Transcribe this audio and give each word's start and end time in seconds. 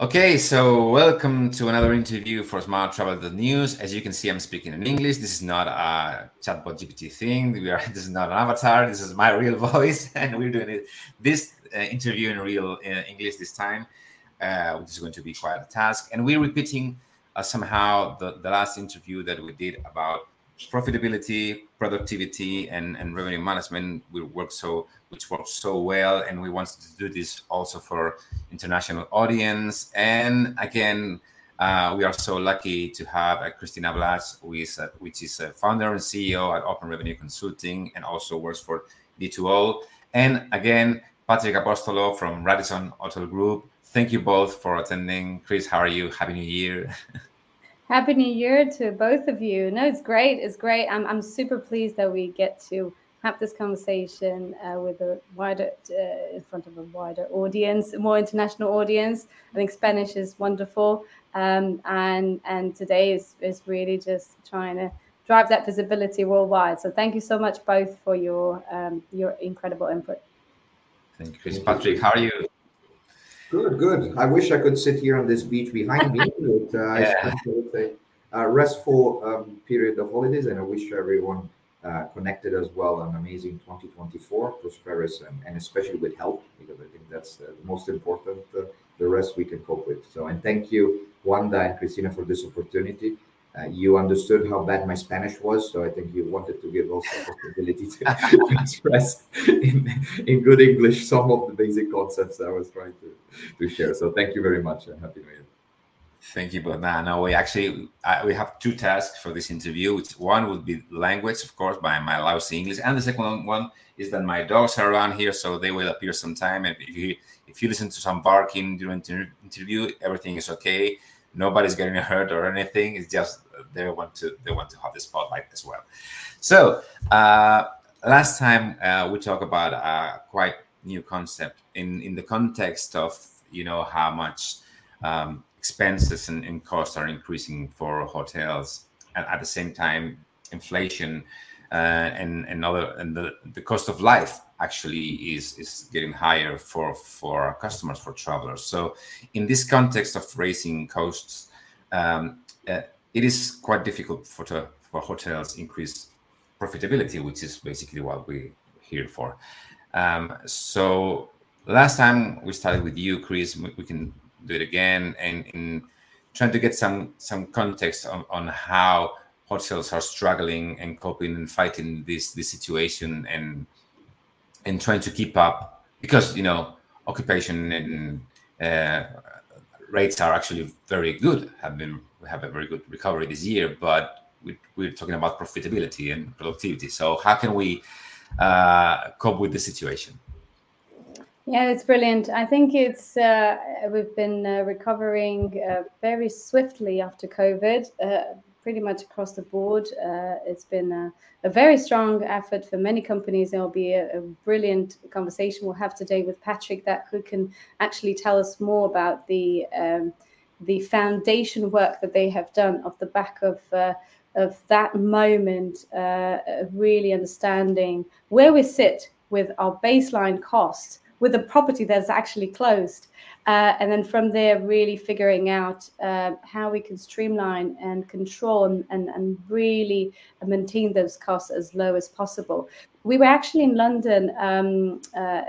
Okay, 0.00 0.38
so 0.38 0.90
welcome 0.90 1.50
to 1.50 1.70
another 1.70 1.92
interview 1.92 2.44
for 2.44 2.60
Smart 2.60 2.92
Travel 2.92 3.32
News. 3.32 3.80
As 3.80 3.92
you 3.92 4.00
can 4.00 4.12
see, 4.12 4.28
I'm 4.28 4.38
speaking 4.38 4.72
in 4.72 4.86
English. 4.86 5.16
This 5.16 5.32
is 5.32 5.42
not 5.42 5.66
a 5.66 6.30
chatbot 6.40 6.78
GPT 6.78 7.12
thing. 7.12 7.50
We 7.50 7.68
are, 7.68 7.82
this 7.88 8.04
is 8.04 8.08
not 8.08 8.28
an 8.30 8.38
avatar. 8.38 8.86
This 8.86 9.00
is 9.00 9.12
my 9.14 9.32
real 9.32 9.56
voice, 9.72 10.12
and 10.14 10.38
we're 10.38 10.52
doing 10.52 10.68
it 10.68 10.86
this 11.18 11.54
uh, 11.74 11.80
interview 11.80 12.30
in 12.30 12.38
real 12.38 12.78
uh, 12.86 13.02
English 13.08 13.38
this 13.38 13.52
time, 13.52 13.88
uh, 14.40 14.78
which 14.78 14.90
is 14.90 15.00
going 15.00 15.10
to 15.14 15.20
be 15.20 15.34
quite 15.34 15.56
a 15.56 15.66
task. 15.68 16.10
And 16.12 16.24
we're 16.24 16.38
repeating 16.38 17.00
uh, 17.34 17.42
somehow 17.42 18.16
the, 18.18 18.38
the 18.40 18.50
last 18.50 18.78
interview 18.78 19.24
that 19.24 19.42
we 19.42 19.52
did 19.54 19.78
about 19.84 20.28
profitability, 20.66 21.62
productivity, 21.78 22.68
and, 22.68 22.96
and 22.96 23.14
revenue 23.14 23.38
management. 23.38 24.04
We 24.10 24.22
work 24.22 24.50
so 24.52 24.88
which 25.08 25.30
works 25.30 25.52
so 25.52 25.80
well, 25.80 26.24
and 26.28 26.40
we 26.40 26.50
wanted 26.50 26.80
to 26.80 26.96
do 26.98 27.08
this 27.08 27.42
also 27.48 27.78
for 27.78 28.18
international 28.50 29.08
audience. 29.10 29.90
And 29.94 30.54
again, 30.60 31.20
uh, 31.58 31.94
we 31.96 32.04
are 32.04 32.12
so 32.12 32.36
lucky 32.36 32.88
to 32.90 33.04
have 33.06 33.38
uh, 33.38 33.50
Cristina 33.50 33.92
Blaj, 33.92 34.40
who 34.40 34.54
is, 34.54 34.78
uh, 34.78 34.88
which 34.98 35.22
is 35.22 35.40
a 35.40 35.50
founder 35.52 35.90
and 35.90 36.00
CEO 36.00 36.56
at 36.56 36.62
Open 36.64 36.88
Revenue 36.88 37.16
Consulting, 37.16 37.90
and 37.94 38.04
also 38.04 38.36
works 38.36 38.60
for 38.60 38.84
D2O. 39.20 39.82
And 40.14 40.46
again, 40.52 41.00
Patrick 41.26 41.54
Apostolo 41.54 42.14
from 42.14 42.44
Radisson 42.44 42.92
Hotel 42.98 43.26
Group. 43.26 43.68
Thank 43.84 44.12
you 44.12 44.20
both 44.20 44.62
for 44.62 44.76
attending. 44.76 45.40
Chris, 45.40 45.66
how 45.66 45.78
are 45.78 45.88
you? 45.88 46.10
Happy 46.10 46.34
New 46.34 46.42
Year. 46.42 46.94
Happy 47.88 48.12
New 48.12 48.30
Year 48.30 48.70
to 48.72 48.92
both 48.92 49.28
of 49.28 49.40
you. 49.40 49.70
No, 49.70 49.86
it's 49.86 50.02
great. 50.02 50.40
It's 50.40 50.58
great. 50.58 50.88
I'm, 50.88 51.06
I'm 51.06 51.22
super 51.22 51.58
pleased 51.58 51.96
that 51.96 52.12
we 52.12 52.28
get 52.28 52.60
to 52.68 52.92
have 53.22 53.40
this 53.40 53.54
conversation 53.54 54.54
uh, 54.62 54.78
with 54.78 55.00
a 55.00 55.18
wider 55.34 55.70
uh, 55.90 56.36
in 56.36 56.44
front 56.50 56.66
of 56.66 56.76
a 56.76 56.82
wider 56.82 57.26
audience, 57.30 57.94
a 57.94 57.98
more 57.98 58.18
international 58.18 58.74
audience. 58.74 59.26
I 59.52 59.54
think 59.54 59.70
Spanish 59.70 60.16
is 60.16 60.38
wonderful, 60.38 61.04
um, 61.34 61.80
and 61.86 62.42
and 62.44 62.76
today 62.76 63.14
is 63.14 63.36
is 63.40 63.62
really 63.64 63.96
just 63.96 64.32
trying 64.46 64.76
to 64.76 64.92
drive 65.26 65.48
that 65.48 65.64
visibility 65.64 66.26
worldwide. 66.26 66.80
So 66.80 66.90
thank 66.90 67.14
you 67.14 67.22
so 67.22 67.38
much 67.38 67.64
both 67.64 67.98
for 68.04 68.14
your 68.14 68.62
um, 68.70 69.02
your 69.12 69.30
incredible 69.40 69.86
input. 69.86 70.20
Thank 71.16 71.34
you, 71.34 71.40
Chris. 71.40 71.58
Patrick, 71.58 72.00
how 72.00 72.10
are 72.10 72.18
you? 72.18 72.48
Good, 73.50 73.78
good. 73.78 74.18
I 74.18 74.26
wish 74.26 74.50
I 74.50 74.58
could 74.58 74.78
sit 74.78 75.00
here 75.00 75.16
on 75.16 75.26
this 75.26 75.42
beach 75.42 75.72
behind 75.72 76.12
me, 76.12 76.18
but 76.38 76.78
uh, 76.78 76.94
yeah. 76.98 77.14
I 77.24 77.34
spent 77.36 77.92
a 78.32 78.48
restful 78.48 79.22
um, 79.24 79.56
period 79.66 79.98
of 79.98 80.10
holidays, 80.10 80.46
and 80.46 80.58
I 80.58 80.62
wish 80.62 80.92
everyone 80.92 81.48
uh, 81.84 82.04
connected 82.14 82.54
as 82.54 82.68
well 82.74 83.02
an 83.02 83.14
amazing 83.14 83.58
2024 83.60 84.52
prosperous 84.52 85.20
and, 85.20 85.38
and 85.46 85.56
especially 85.56 85.94
with 85.94 86.16
health 86.16 86.42
because 86.58 86.80
i 86.80 86.88
think 86.90 87.08
that's 87.08 87.40
uh, 87.40 87.44
the 87.46 87.66
most 87.66 87.88
important 87.88 88.38
uh, 88.58 88.62
the 88.98 89.06
rest 89.06 89.36
we 89.36 89.44
can 89.44 89.60
cope 89.60 89.86
with 89.86 90.04
so 90.12 90.26
and 90.26 90.42
thank 90.42 90.72
you 90.72 91.06
Juanda 91.24 91.70
and 91.70 91.78
cristina 91.78 92.10
for 92.10 92.24
this 92.24 92.44
opportunity 92.44 93.16
uh, 93.56 93.64
you 93.66 93.96
understood 93.96 94.48
how 94.48 94.62
bad 94.62 94.86
my 94.86 94.94
spanish 94.94 95.40
was 95.40 95.72
so 95.72 95.84
i 95.84 95.88
think 95.88 96.14
you 96.14 96.24
wanted 96.24 96.60
to 96.60 96.70
give 96.72 96.90
also 96.90 97.08
possibility 97.24 97.86
to, 97.86 98.04
to 98.30 98.48
express 98.60 99.24
in, 99.46 99.88
in 100.26 100.42
good 100.42 100.60
english 100.60 101.06
some 101.06 101.30
of 101.30 101.48
the 101.48 101.54
basic 101.54 101.90
concepts 101.92 102.40
i 102.40 102.48
was 102.48 102.70
trying 102.70 102.92
to, 103.00 103.14
to 103.58 103.68
share 103.68 103.94
so 103.94 104.12
thank 104.12 104.34
you 104.34 104.42
very 104.42 104.62
much 104.62 104.86
and 104.86 105.00
happy 105.00 105.20
new 105.20 105.30
year 105.30 105.44
Thank 106.20 106.52
you, 106.52 106.60
but 106.60 106.80
now 106.80 107.00
no, 107.00 107.22
we 107.22 107.32
actually 107.32 107.88
uh, 108.04 108.22
we 108.26 108.34
have 108.34 108.58
two 108.58 108.74
tasks 108.74 109.18
for 109.18 109.32
this 109.32 109.50
interview. 109.50 109.94
Which 109.94 110.12
one 110.12 110.50
would 110.50 110.64
be 110.64 110.82
language, 110.90 111.42
of 111.42 111.56
course, 111.56 111.78
by 111.78 111.98
my 112.00 112.18
lousy 112.18 112.58
English, 112.58 112.80
and 112.84 112.98
the 112.98 113.00
second 113.00 113.46
one 113.46 113.70
is 113.96 114.10
that 114.10 114.24
my 114.24 114.42
dogs 114.42 114.76
are 114.78 114.92
around 114.92 115.12
here, 115.12 115.32
so 115.32 115.58
they 115.58 115.70
will 115.70 115.88
appear 115.88 116.12
sometime. 116.12 116.66
And 116.66 116.76
if 116.80 116.96
you 116.96 117.16
if 117.46 117.62
you 117.62 117.68
listen 117.68 117.88
to 117.88 118.00
some 118.00 118.20
barking 118.20 118.76
during 118.76 119.00
the 119.00 119.28
interview, 119.42 119.90
everything 120.02 120.36
is 120.36 120.50
okay. 120.50 120.98
Nobody's 121.38 121.76
getting 121.76 121.94
hurt 121.94 122.32
or 122.32 122.44
anything. 122.46 122.96
It's 122.96 123.10
just 123.10 123.42
they 123.72 123.88
want 123.88 124.14
to 124.16 124.36
they 124.44 124.50
want 124.50 124.68
to 124.70 124.78
have 124.80 124.92
the 124.92 125.00
spotlight 125.00 125.44
as 125.52 125.64
well. 125.64 125.84
So 126.40 126.82
uh, 127.12 127.64
last 128.04 128.38
time 128.38 128.76
uh, 128.82 129.08
we 129.10 129.20
talked 129.20 129.44
about 129.44 129.72
a 129.72 130.20
quite 130.28 130.56
new 130.84 131.00
concept 131.00 131.62
in 131.74 132.02
in 132.02 132.14
the 132.16 132.22
context 132.22 132.96
of 132.96 133.16
you 133.52 133.62
know 133.62 133.84
how 133.84 134.10
much 134.10 134.56
um, 135.04 135.44
expenses 135.56 136.28
and, 136.28 136.44
and 136.44 136.64
costs 136.64 136.96
are 136.96 137.06
increasing 137.06 137.68
for 137.68 138.04
hotels, 138.04 138.86
and 139.14 139.24
at 139.26 139.38
the 139.38 139.46
same 139.46 139.72
time, 139.72 140.24
inflation 140.50 141.22
and 141.76 142.46
and 142.48 142.64
other 142.64 142.94
and 142.98 143.16
the, 143.16 143.34
the 143.52 143.60
cost 143.60 143.88
of 143.88 144.00
life 144.00 144.40
actually 144.60 145.34
is 145.34 145.58
is 145.58 145.88
getting 145.92 146.12
higher 146.12 146.58
for 146.58 146.94
for 146.94 147.42
our 147.42 147.54
customers 147.54 147.98
for 147.98 148.12
travelers. 148.12 148.64
So 148.64 148.96
in 149.34 149.46
this 149.46 149.64
context 149.64 150.16
of 150.16 150.24
raising 150.38 150.88
costs, 150.88 151.48
um, 151.92 152.40
uh, 152.68 152.82
it 153.14 153.24
is 153.24 153.58
quite 153.62 153.84
difficult 153.84 154.26
for 154.26 154.44
to, 154.46 154.68
for 154.90 155.00
hotels 155.00 155.58
increase 155.58 156.08
profitability, 156.60 157.22
which 157.22 157.42
is 157.42 157.58
basically 157.58 158.00
what 158.00 158.26
we're 158.26 158.50
here 158.80 159.08
for. 159.08 159.36
Um, 159.94 160.34
so 160.46 161.30
last 161.66 161.96
time 161.96 162.44
we 162.44 162.52
started 162.52 162.82
with 162.82 162.96
you, 162.96 163.20
Chris. 163.20 163.56
We 163.56 163.84
can 163.84 164.12
do 164.46 164.54
it 164.54 164.62
again 164.62 165.14
and 165.18 165.46
in 165.48 165.82
trying 166.32 166.52
to 166.52 166.58
get 166.58 166.74
some 166.74 167.14
some 167.18 167.46
context 167.46 168.06
on, 168.06 168.24
on 168.30 168.48
how 168.48 169.12
hotels 169.48 169.92
are 169.92 170.00
struggling 170.00 170.78
and 170.80 171.00
coping 171.00 171.34
and 171.34 171.50
fighting 171.50 172.04
this 172.06 172.32
this 172.32 172.50
situation 172.50 173.26
and 173.30 173.66
and 174.64 174.80
trying 174.80 175.00
to 175.00 175.10
keep 175.10 175.36
up 175.36 175.84
because 176.00 176.36
you 176.36 176.42
know 176.42 176.74
occupation 177.06 177.72
and 177.72 178.20
uh, 178.60 179.04
rates 179.90 180.20
are 180.20 180.32
actually 180.34 180.70
very 180.86 181.14
good 181.18 181.50
have 181.60 181.78
been 181.78 182.00
we 182.20 182.28
have 182.28 182.44
a 182.44 182.48
very 182.48 182.66
good 182.66 182.82
recovery 182.90 183.26
this 183.26 183.44
year 183.44 183.76
but 183.80 184.30
we, 184.42 184.58
we're 184.76 184.92
talking 184.92 185.14
about 185.14 185.38
profitability 185.38 186.12
and 186.12 186.36
productivity 186.36 186.88
so 186.88 187.16
how 187.24 187.34
can 187.34 187.54
we 187.54 187.82
uh, 188.38 189.10
cope 189.18 189.40
with 189.40 189.52
the 189.52 189.58
situation 189.58 190.18
yeah, 191.50 191.70
it's 191.70 191.82
brilliant. 191.82 192.28
I 192.28 192.44
think 192.44 192.74
it's 192.74 193.16
uh, 193.16 193.56
we've 193.90 194.14
been 194.14 194.44
uh, 194.44 194.64
recovering 194.64 195.58
uh, 195.66 195.84
very 196.02 196.28
swiftly 196.28 197.00
after 197.00 197.26
COVID, 197.26 197.86
uh, 198.04 198.34
pretty 198.68 198.80
much 198.80 199.00
across 199.00 199.32
the 199.32 199.40
board. 199.40 199.88
Uh, 199.94 200.34
it's 200.44 200.66
been 200.66 200.92
a, 200.92 201.10
a, 201.42 201.48
very 201.48 201.78
strong 201.78 202.22
effort 202.24 202.68
for 202.68 202.76
many 202.76 203.00
companies. 203.00 203.52
Will 203.52 203.70
be 203.70 203.94
a, 203.94 204.18
a, 204.18 204.20
brilliant 204.44 204.98
conversation 205.10 205.64
we'll 205.64 205.72
have 205.72 205.94
today 205.94 206.20
with 206.20 206.38
Patrick 206.42 206.84
that 206.84 207.06
who 207.10 207.22
can 207.22 207.50
actually 207.80 208.14
tell 208.14 208.38
us 208.38 208.60
more 208.60 208.84
about 208.84 209.26
the 209.26 209.64
um, 209.74 210.12
the 210.66 210.80
foundation 210.80 211.70
work 211.70 211.98
that 212.02 212.12
they 212.12 212.28
have 212.28 212.52
done 212.52 212.82
off 212.84 212.98
the 212.98 213.06
back 213.06 213.38
of 213.40 213.58
uh, 213.72 213.94
of 214.34 214.60
that 214.68 214.94
moment, 214.94 215.86
of 215.94 216.68
really 216.74 217.14
understanding 217.14 218.04
where 218.28 218.52
we 218.52 218.62
sit 218.62 219.10
with 219.30 219.50
our 219.56 219.80
baseline 219.82 220.42
cost 220.42 220.98
with 221.20 221.34
a 221.34 221.38
property 221.38 221.84
that's 221.84 222.10
actually 222.10 222.46
closed. 222.46 223.08
Uh, 223.46 223.74
and 223.80 223.90
then 223.90 224.04
from 224.04 224.30
there, 224.30 224.60
really 224.60 224.96
figuring 224.96 225.48
out 225.48 225.88
uh, 226.02 226.32
how 226.44 226.70
we 226.70 226.80
can 226.80 226.96
streamline 226.96 227.76
and 227.80 228.08
control 228.08 228.64
and, 228.64 228.84
and, 228.90 229.08
and, 229.08 229.38
really 229.48 230.12
maintain 230.44 230.92
those 230.92 231.16
costs 231.16 231.50
as 231.50 231.74
low 231.74 231.94
as 231.94 232.08
possible. 232.08 232.68
We 233.04 233.16
were 233.16 233.24
actually 233.24 233.64
in 233.64 233.74
London 233.74 234.32
um, 234.38 235.00
uh, 235.16 235.42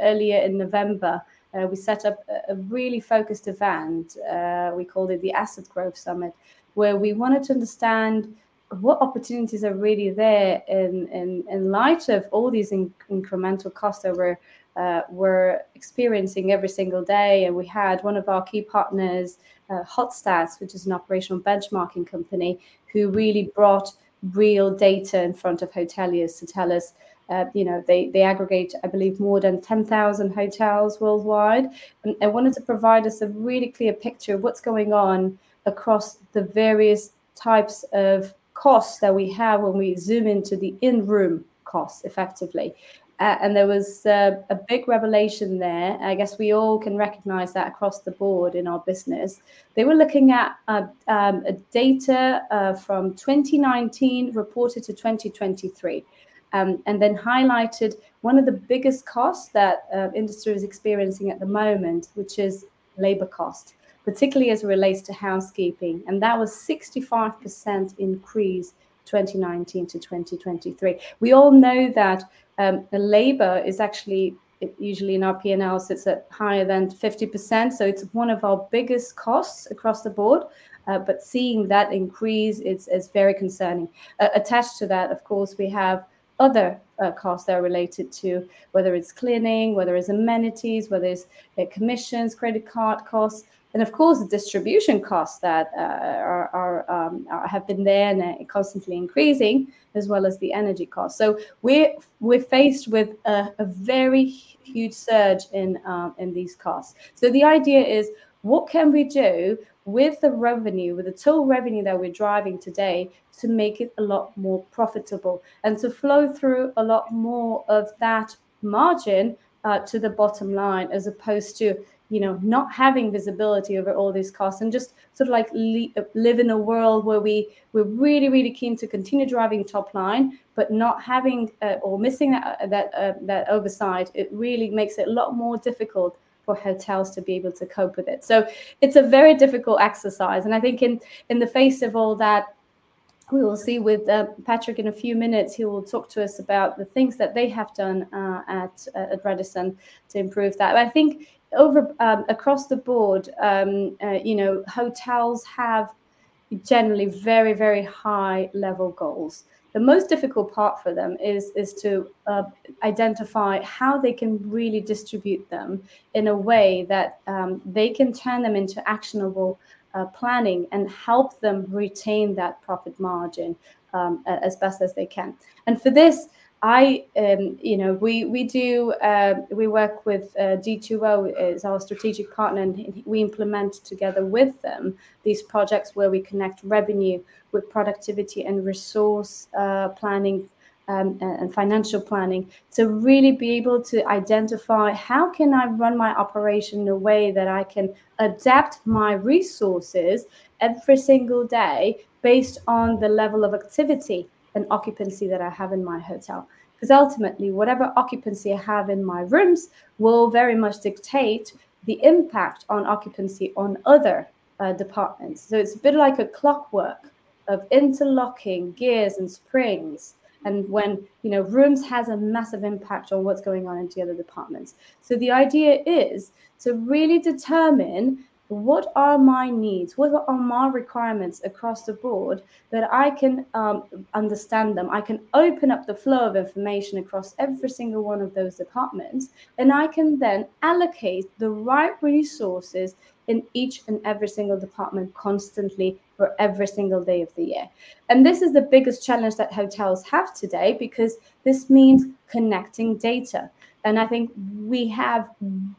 earlier 0.00 0.40
in 0.40 0.58
November. 0.58 1.22
Uh, 1.54 1.68
we 1.68 1.76
set 1.76 2.04
up 2.04 2.18
a, 2.48 2.56
really 2.56 2.98
focused 2.98 3.46
event. 3.46 4.16
Uh, 4.28 4.72
we 4.74 4.84
called 4.84 5.12
it 5.12 5.20
the 5.22 5.32
Asset 5.32 5.68
Growth 5.68 5.96
Summit, 5.96 6.34
where 6.74 6.96
we 6.96 7.12
wanted 7.12 7.44
to 7.44 7.52
understand 7.52 8.34
what 8.80 9.00
opportunities 9.00 9.64
are 9.64 9.74
really 9.74 10.10
there 10.10 10.62
in, 10.68 11.08
in, 11.08 11.44
in 11.50 11.70
light 11.70 12.08
of 12.08 12.26
all 12.30 12.50
these 12.50 12.72
in, 12.72 12.92
incremental 13.10 13.72
costs 13.72 14.02
that 14.02 14.14
we're, 14.14 14.38
uh, 14.76 15.02
we're 15.10 15.60
experiencing 15.74 16.52
every 16.52 16.68
single 16.68 17.04
day. 17.04 17.44
And 17.44 17.54
we 17.54 17.66
had 17.66 18.02
one 18.02 18.16
of 18.16 18.28
our 18.28 18.42
key 18.42 18.62
partners, 18.62 19.38
uh, 19.70 19.82
Hotstats, 19.84 20.60
which 20.60 20.74
is 20.74 20.86
an 20.86 20.92
operational 20.92 21.42
benchmarking 21.42 22.06
company, 22.06 22.60
who 22.92 23.10
really 23.10 23.50
brought 23.54 23.92
real 24.32 24.74
data 24.74 25.22
in 25.22 25.34
front 25.34 25.62
of 25.62 25.70
hoteliers 25.72 26.38
to 26.38 26.46
tell 26.46 26.72
us 26.72 26.94
uh, 27.30 27.46
you 27.54 27.64
know, 27.64 27.82
they, 27.86 28.08
they 28.08 28.22
aggregate, 28.22 28.74
I 28.82 28.88
believe, 28.88 29.18
more 29.18 29.40
than 29.40 29.60
10,000 29.60 30.34
hotels 30.34 31.00
worldwide. 31.00 31.70
And 32.04 32.14
I 32.20 32.26
wanted 32.26 32.52
to 32.54 32.60
provide 32.60 33.06
us 33.06 33.22
a 33.22 33.28
really 33.28 33.68
clear 33.68 33.92
picture 33.92 34.34
of 34.34 34.42
what's 34.42 34.60
going 34.60 34.92
on 34.92 35.38
across 35.64 36.18
the 36.32 36.42
various 36.42 37.12
types 37.34 37.84
of 37.92 38.34
costs 38.54 39.00
that 39.00 39.14
we 39.14 39.30
have 39.32 39.60
when 39.60 39.76
we 39.76 39.96
zoom 39.96 40.26
into 40.26 40.56
the 40.56 40.74
in-room 40.80 41.44
costs 41.64 42.04
effectively. 42.04 42.74
Uh, 43.20 43.36
and 43.40 43.54
there 43.54 43.68
was 43.68 44.04
uh, 44.06 44.42
a 44.50 44.56
big 44.68 44.88
revelation 44.88 45.58
there. 45.58 45.96
I 46.00 46.16
guess 46.16 46.36
we 46.36 46.52
all 46.52 46.78
can 46.78 46.96
recognize 46.96 47.52
that 47.52 47.68
across 47.68 48.00
the 48.00 48.10
board 48.10 48.56
in 48.56 48.66
our 48.66 48.80
business. 48.80 49.40
They 49.74 49.84
were 49.84 49.94
looking 49.94 50.32
at 50.32 50.56
uh, 50.66 50.86
um, 51.06 51.44
data 51.70 52.42
uh, 52.50 52.74
from 52.74 53.14
2019 53.14 54.32
reported 54.32 54.82
to 54.84 54.92
2023, 54.92 56.04
um, 56.52 56.82
and 56.86 57.00
then 57.00 57.16
highlighted 57.16 57.94
one 58.22 58.36
of 58.36 58.46
the 58.46 58.52
biggest 58.52 59.06
costs 59.06 59.48
that 59.50 59.84
uh, 59.94 60.08
industry 60.14 60.52
is 60.52 60.64
experiencing 60.64 61.30
at 61.30 61.38
the 61.38 61.46
moment, 61.46 62.08
which 62.14 62.40
is 62.40 62.66
labor 62.98 63.26
cost, 63.26 63.74
particularly 64.04 64.50
as 64.50 64.62
it 64.62 64.66
relates 64.66 65.02
to 65.02 65.12
housekeeping. 65.12 66.02
And 66.06 66.22
that 66.22 66.38
was 66.38 66.52
65% 66.52 67.98
increase 67.98 68.74
2019 69.04 69.86
to 69.86 69.98
2023. 69.98 70.98
We 71.20 71.32
all 71.32 71.50
know 71.50 71.90
that 71.94 72.24
um, 72.58 72.86
the 72.90 72.98
labor 72.98 73.62
is 73.66 73.80
actually 73.80 74.36
usually 74.78 75.14
in 75.14 75.22
our 75.22 75.34
P&L 75.34 75.80
sits 75.80 76.06
at 76.06 76.26
higher 76.30 76.64
than 76.64 76.90
50%. 76.90 77.72
So 77.72 77.84
it's 77.84 78.04
one 78.12 78.30
of 78.30 78.44
our 78.44 78.66
biggest 78.70 79.16
costs 79.16 79.70
across 79.70 80.02
the 80.02 80.10
board. 80.10 80.44
Uh, 80.86 80.98
but 80.98 81.22
seeing 81.22 81.66
that 81.68 81.92
increase 81.92 82.60
is, 82.60 82.88
is 82.88 83.08
very 83.08 83.34
concerning. 83.34 83.88
Uh, 84.20 84.28
attached 84.34 84.78
to 84.78 84.86
that, 84.86 85.10
of 85.10 85.24
course, 85.24 85.56
we 85.58 85.68
have 85.70 86.04
other 86.40 86.78
uh, 86.98 87.10
costs 87.12 87.46
that 87.46 87.56
are 87.56 87.62
related 87.62 88.12
to 88.12 88.46
whether 88.72 88.94
it's 88.94 89.12
cleaning, 89.12 89.74
whether 89.74 89.96
it's 89.96 90.08
amenities, 90.08 90.90
whether 90.90 91.06
it's 91.06 91.26
uh, 91.58 91.64
commissions, 91.72 92.34
credit 92.34 92.68
card 92.68 93.04
costs, 93.04 93.46
and 93.74 93.82
of 93.82 93.92
course 93.92 94.20
the 94.20 94.28
distribution 94.28 95.00
costs 95.00 95.40
that 95.40 95.70
uh, 95.76 95.80
are, 95.80 96.48
are, 96.54 96.90
um, 96.90 97.26
are, 97.30 97.46
have 97.46 97.66
been 97.66 97.84
there 97.84 98.08
and 98.08 98.48
constantly 98.48 98.96
increasing, 98.96 99.70
as 99.94 100.08
well 100.08 100.24
as 100.24 100.38
the 100.38 100.52
energy 100.52 100.86
costs. 100.86 101.18
So 101.18 101.38
we're 101.62 101.92
we're 102.20 102.40
faced 102.40 102.88
with 102.88 103.10
a, 103.26 103.48
a 103.58 103.66
very 103.66 104.24
huge 104.24 104.94
surge 104.94 105.42
in 105.52 105.78
um, 105.84 106.14
in 106.18 106.32
these 106.32 106.54
costs. 106.54 106.94
So 107.14 107.30
the 107.30 107.44
idea 107.44 107.80
is, 107.80 108.10
what 108.42 108.70
can 108.70 108.92
we 108.92 109.04
do 109.04 109.58
with 109.86 110.20
the 110.20 110.30
revenue, 110.30 110.96
with 110.96 111.06
the 111.06 111.12
total 111.12 111.44
revenue 111.44 111.84
that 111.84 111.98
we're 111.98 112.12
driving 112.12 112.58
today, 112.58 113.10
to 113.40 113.48
make 113.48 113.80
it 113.80 113.92
a 113.98 114.02
lot 114.02 114.34
more 114.36 114.62
profitable 114.70 115.42
and 115.64 115.76
to 115.78 115.90
flow 115.90 116.32
through 116.32 116.72
a 116.76 116.82
lot 116.82 117.12
more 117.12 117.64
of 117.68 117.90
that 118.00 118.34
margin 118.62 119.36
uh, 119.64 119.78
to 119.80 119.98
the 119.98 120.10
bottom 120.10 120.54
line, 120.54 120.88
as 120.92 121.06
opposed 121.06 121.56
to 121.58 121.74
you 122.14 122.20
know 122.20 122.38
not 122.42 122.72
having 122.72 123.10
visibility 123.18 123.76
over 123.78 123.92
all 123.92 124.12
these 124.12 124.30
costs 124.30 124.60
and 124.60 124.70
just 124.70 124.94
sort 125.14 125.28
of 125.28 125.32
like 125.32 125.48
li- 125.52 125.92
live 126.14 126.38
in 126.38 126.50
a 126.50 126.58
world 126.70 127.04
where 127.04 127.20
we 127.28 127.36
we're 127.72 127.92
really 128.06 128.28
really 128.28 128.52
keen 128.52 128.76
to 128.76 128.86
continue 128.86 129.26
driving 129.26 129.64
top 129.64 129.92
line 129.94 130.38
but 130.54 130.70
not 130.70 131.02
having 131.02 131.50
uh, 131.62 131.76
or 131.86 131.98
missing 131.98 132.30
that 132.30 132.70
that 132.70 132.94
uh, 132.94 133.14
that 133.22 133.48
oversight 133.48 134.10
it 134.14 134.28
really 134.32 134.70
makes 134.70 134.98
it 134.98 135.08
a 135.08 135.10
lot 135.10 135.34
more 135.34 135.56
difficult 135.58 136.16
for 136.44 136.54
hotels 136.54 137.10
to 137.10 137.22
be 137.22 137.34
able 137.34 137.52
to 137.52 137.66
cope 137.66 137.96
with 137.96 138.06
it. 138.06 138.22
So 138.22 138.46
it's 138.80 138.96
a 138.96 139.02
very 139.02 139.34
difficult 139.34 139.80
exercise. 139.80 140.44
And 140.44 140.54
I 140.54 140.60
think 140.60 140.82
in 140.82 141.00
in 141.30 141.38
the 141.38 141.46
face 141.46 141.80
of 141.82 141.96
all 141.96 142.14
that, 142.16 142.54
we 143.32 143.42
will 143.42 143.56
see 143.56 143.78
with 143.78 144.08
uh, 144.08 144.26
Patrick 144.44 144.78
in 144.78 144.88
a 144.88 144.92
few 144.92 145.16
minutes. 145.16 145.54
He 145.54 145.64
will 145.64 145.82
talk 145.82 146.08
to 146.10 146.22
us 146.22 146.38
about 146.38 146.76
the 146.76 146.84
things 146.84 147.16
that 147.16 147.34
they 147.34 147.48
have 147.48 147.74
done 147.74 148.06
uh, 148.12 148.42
at 148.46 148.86
uh, 148.94 149.12
at 149.12 149.24
Radisson 149.24 149.78
to 150.10 150.18
improve 150.18 150.56
that. 150.58 150.74
But 150.74 150.86
I 150.86 150.90
think 150.90 151.28
over 151.56 151.94
um, 152.00 152.24
across 152.28 152.66
the 152.66 152.76
board, 152.76 153.28
um, 153.40 153.96
uh, 154.02 154.18
you 154.24 154.34
know, 154.34 154.64
hotels 154.68 155.44
have 155.44 155.92
generally 156.62 157.06
very 157.06 157.52
very 157.52 157.82
high 157.82 158.48
level 158.54 158.90
goals 158.90 159.44
the 159.74 159.80
most 159.80 160.08
difficult 160.08 160.54
part 160.54 160.82
for 160.82 160.94
them 160.94 161.16
is 161.22 161.50
is 161.56 161.74
to 161.74 162.08
uh, 162.26 162.44
identify 162.82 163.60
how 163.62 163.98
they 163.98 164.12
can 164.12 164.38
really 164.48 164.80
distribute 164.80 165.48
them 165.50 165.82
in 166.14 166.28
a 166.28 166.36
way 166.36 166.86
that 166.88 167.18
um, 167.26 167.60
they 167.66 167.90
can 167.90 168.12
turn 168.12 168.40
them 168.40 168.56
into 168.56 168.88
actionable 168.88 169.58
uh, 169.94 170.06
planning 170.06 170.66
and 170.72 170.88
help 170.90 171.40
them 171.40 171.66
retain 171.68 172.34
that 172.36 172.62
profit 172.62 172.98
margin 172.98 173.54
um, 173.92 174.24
as 174.26 174.56
best 174.56 174.80
as 174.80 174.94
they 174.94 175.06
can. 175.06 175.34
And 175.66 175.80
for 175.80 175.90
this, 175.90 176.28
I, 176.64 177.04
um, 177.18 177.58
you 177.60 177.76
know, 177.76 177.92
we 177.92 178.24
we 178.24 178.44
do 178.44 178.92
uh, 179.02 179.34
we 179.50 179.66
work 179.66 180.06
with 180.06 180.34
uh, 180.38 180.56
D2O 180.64 181.34
as 181.36 181.62
our 181.62 181.78
strategic 181.78 182.34
partner, 182.34 182.62
and 182.62 183.02
we 183.04 183.20
implement 183.20 183.74
together 183.84 184.24
with 184.24 184.62
them 184.62 184.96
these 185.24 185.42
projects 185.42 185.94
where 185.94 186.10
we 186.10 186.20
connect 186.20 186.64
revenue 186.64 187.22
with 187.52 187.68
productivity 187.68 188.46
and 188.46 188.64
resource 188.64 189.48
uh, 189.58 189.88
planning 189.90 190.48
um, 190.88 191.18
and 191.20 191.52
financial 191.52 192.00
planning. 192.00 192.50
To 192.76 192.88
really 192.88 193.32
be 193.32 193.50
able 193.58 193.82
to 193.82 194.02
identify 194.06 194.92
how 194.92 195.30
can 195.30 195.52
I 195.52 195.66
run 195.66 195.98
my 195.98 196.14
operation 196.14 196.80
in 196.80 196.88
a 196.88 196.96
way 196.96 197.30
that 197.32 197.46
I 197.46 197.64
can 197.64 197.94
adapt 198.18 198.78
my 198.86 199.12
resources 199.12 200.24
every 200.60 200.96
single 200.96 201.46
day 201.46 202.06
based 202.22 202.60
on 202.66 203.00
the 203.00 203.08
level 203.10 203.44
of 203.44 203.52
activity 203.52 204.30
and 204.54 204.66
occupancy 204.70 205.28
that 205.28 205.40
I 205.40 205.50
have 205.50 205.72
in 205.72 205.84
my 205.84 205.98
hotel. 205.98 206.48
Because 206.74 206.90
ultimately, 206.90 207.50
whatever 207.50 207.92
occupancy 207.96 208.52
I 208.52 208.60
have 208.60 208.90
in 208.90 209.04
my 209.04 209.22
rooms 209.22 209.70
will 209.98 210.30
very 210.30 210.54
much 210.54 210.80
dictate 210.80 211.54
the 211.86 211.98
impact 212.02 212.64
on 212.68 212.86
occupancy 212.86 213.52
on 213.56 213.78
other 213.86 214.28
uh, 214.60 214.72
departments. 214.72 215.42
So 215.42 215.56
it's 215.58 215.74
a 215.74 215.78
bit 215.78 215.94
like 215.94 216.18
a 216.18 216.26
clockwork 216.26 217.10
of 217.48 217.66
interlocking 217.70 218.72
gears 218.72 219.18
and 219.18 219.30
springs. 219.30 220.14
And 220.44 220.68
when 220.68 221.06
you 221.22 221.30
know 221.30 221.40
rooms 221.42 221.86
has 221.86 222.08
a 222.08 222.16
massive 222.16 222.64
impact 222.64 223.12
on 223.12 223.24
what's 223.24 223.40
going 223.40 223.66
on 223.66 223.78
in 223.78 223.88
the 223.94 224.02
other 224.02 224.14
departments. 224.14 224.74
So 225.00 225.16
the 225.16 225.30
idea 225.30 225.82
is 225.86 226.32
to 226.60 226.74
really 226.74 227.18
determine 227.18 228.24
what 228.48 228.92
are 228.94 229.18
my 229.18 229.48
needs? 229.48 229.96
What 229.96 230.12
are 230.28 230.36
my 230.36 230.68
requirements 230.68 231.40
across 231.44 231.84
the 231.84 231.94
board 231.94 232.42
that 232.70 232.92
i 232.92 233.10
can 233.10 233.46
um, 233.54 233.84
understand 234.12 234.76
them? 234.76 234.90
I 234.90 235.00
can 235.00 235.20
open 235.32 235.70
up 235.70 235.86
the 235.86 235.94
flow 235.94 236.28
of 236.28 236.36
information 236.36 236.98
across 236.98 237.34
every 237.38 237.70
single 237.70 238.02
one 238.02 238.20
of 238.20 238.34
those 238.34 238.56
departments 238.56 239.30
and 239.58 239.72
i 239.72 239.86
can 239.86 240.18
then 240.18 240.46
allocate 240.62 241.26
the 241.38 241.50
right 241.50 241.94
resources 242.02 242.96
in 243.28 243.42
each 243.54 243.82
and 243.88 244.00
every 244.04 244.28
single 244.28 244.58
department 244.58 245.14
constantly 245.14 245.98
for 246.16 246.34
every 246.38 246.66
single 246.66 247.02
day 247.02 247.22
of 247.22 247.34
the 247.34 247.44
year. 247.44 247.68
And 248.08 248.24
this 248.24 248.42
is 248.42 248.52
the 248.52 248.62
biggest 248.62 249.04
challenge 249.04 249.36
that 249.36 249.52
hotels 249.52 250.04
have 250.04 250.34
today 250.34 250.76
because 250.78 251.16
this 251.42 251.70
means 251.70 252.06
connecting 252.28 252.96
data 252.96 253.50
and 253.84 253.98
I 253.98 254.06
think 254.06 254.30
we 254.66 254.88
have 254.88 255.28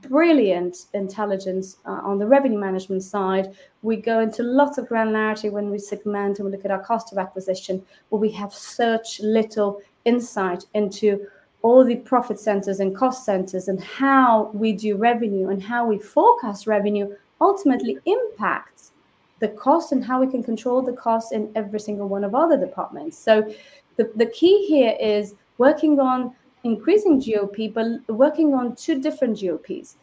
brilliant 0.02 0.78
intelligence 0.94 1.78
uh, 1.86 2.02
on 2.04 2.20
the 2.20 2.28
revenue 2.28 2.60
management 2.60 3.02
side. 3.04 3.56
We 3.82 3.98
go 3.98 4.20
into 4.20 4.44
lots 4.44 4.78
of 4.78 4.88
granularity 4.88 5.52
when 5.52 5.72
we 5.72 5.80
segment 5.80 6.38
and 6.38 6.46
we 6.46 6.52
look 6.52 6.66
at 6.66 6.72
our 6.72 6.84
cost 6.84 7.12
of 7.12 7.18
acquisition, 7.18 7.84
but 8.12 8.18
we 8.18 8.30
have 8.32 8.54
such 8.54 9.20
little 9.22 9.82
insight 10.06 10.66
into 10.76 11.26
all 11.64 11.84
the 11.84 11.96
profit 11.96 12.40
centers 12.40 12.80
and 12.80 12.96
cost 12.96 13.26
centers 13.26 13.68
and 13.70 13.84
how 13.84 14.52
we 14.54 14.72
do 14.72 14.96
revenue 14.96 15.50
and 15.50 15.64
how 15.64 15.84
we 15.84 15.98
forecast 15.98 16.68
revenue 16.68 17.12
ultimately 17.42 17.98
impacts 18.06 18.92
the 19.40 19.48
cost 19.48 19.92
and 19.92 20.06
how 20.06 20.22
we 20.22 20.28
can 20.28 20.44
control 20.44 20.84
the 20.84 20.94
cost 20.94 21.34
in 21.34 21.52
every 21.56 21.80
single 21.80 22.08
one 22.08 22.24
of 22.24 22.36
other 22.36 22.56
departments. 22.56 23.18
So 23.18 23.52
the, 23.96 24.12
the 24.16 24.28
key 24.28 24.68
here 24.68 24.96
is 25.00 25.34
working 25.58 26.00
on 26.00 26.36
increasing 26.66 27.22
GOP, 27.22 27.72
but 27.72 27.88
working 28.14 28.54
on 28.54 28.76
two 28.76 29.00
different 29.00 29.40
GOPs. 29.40 29.96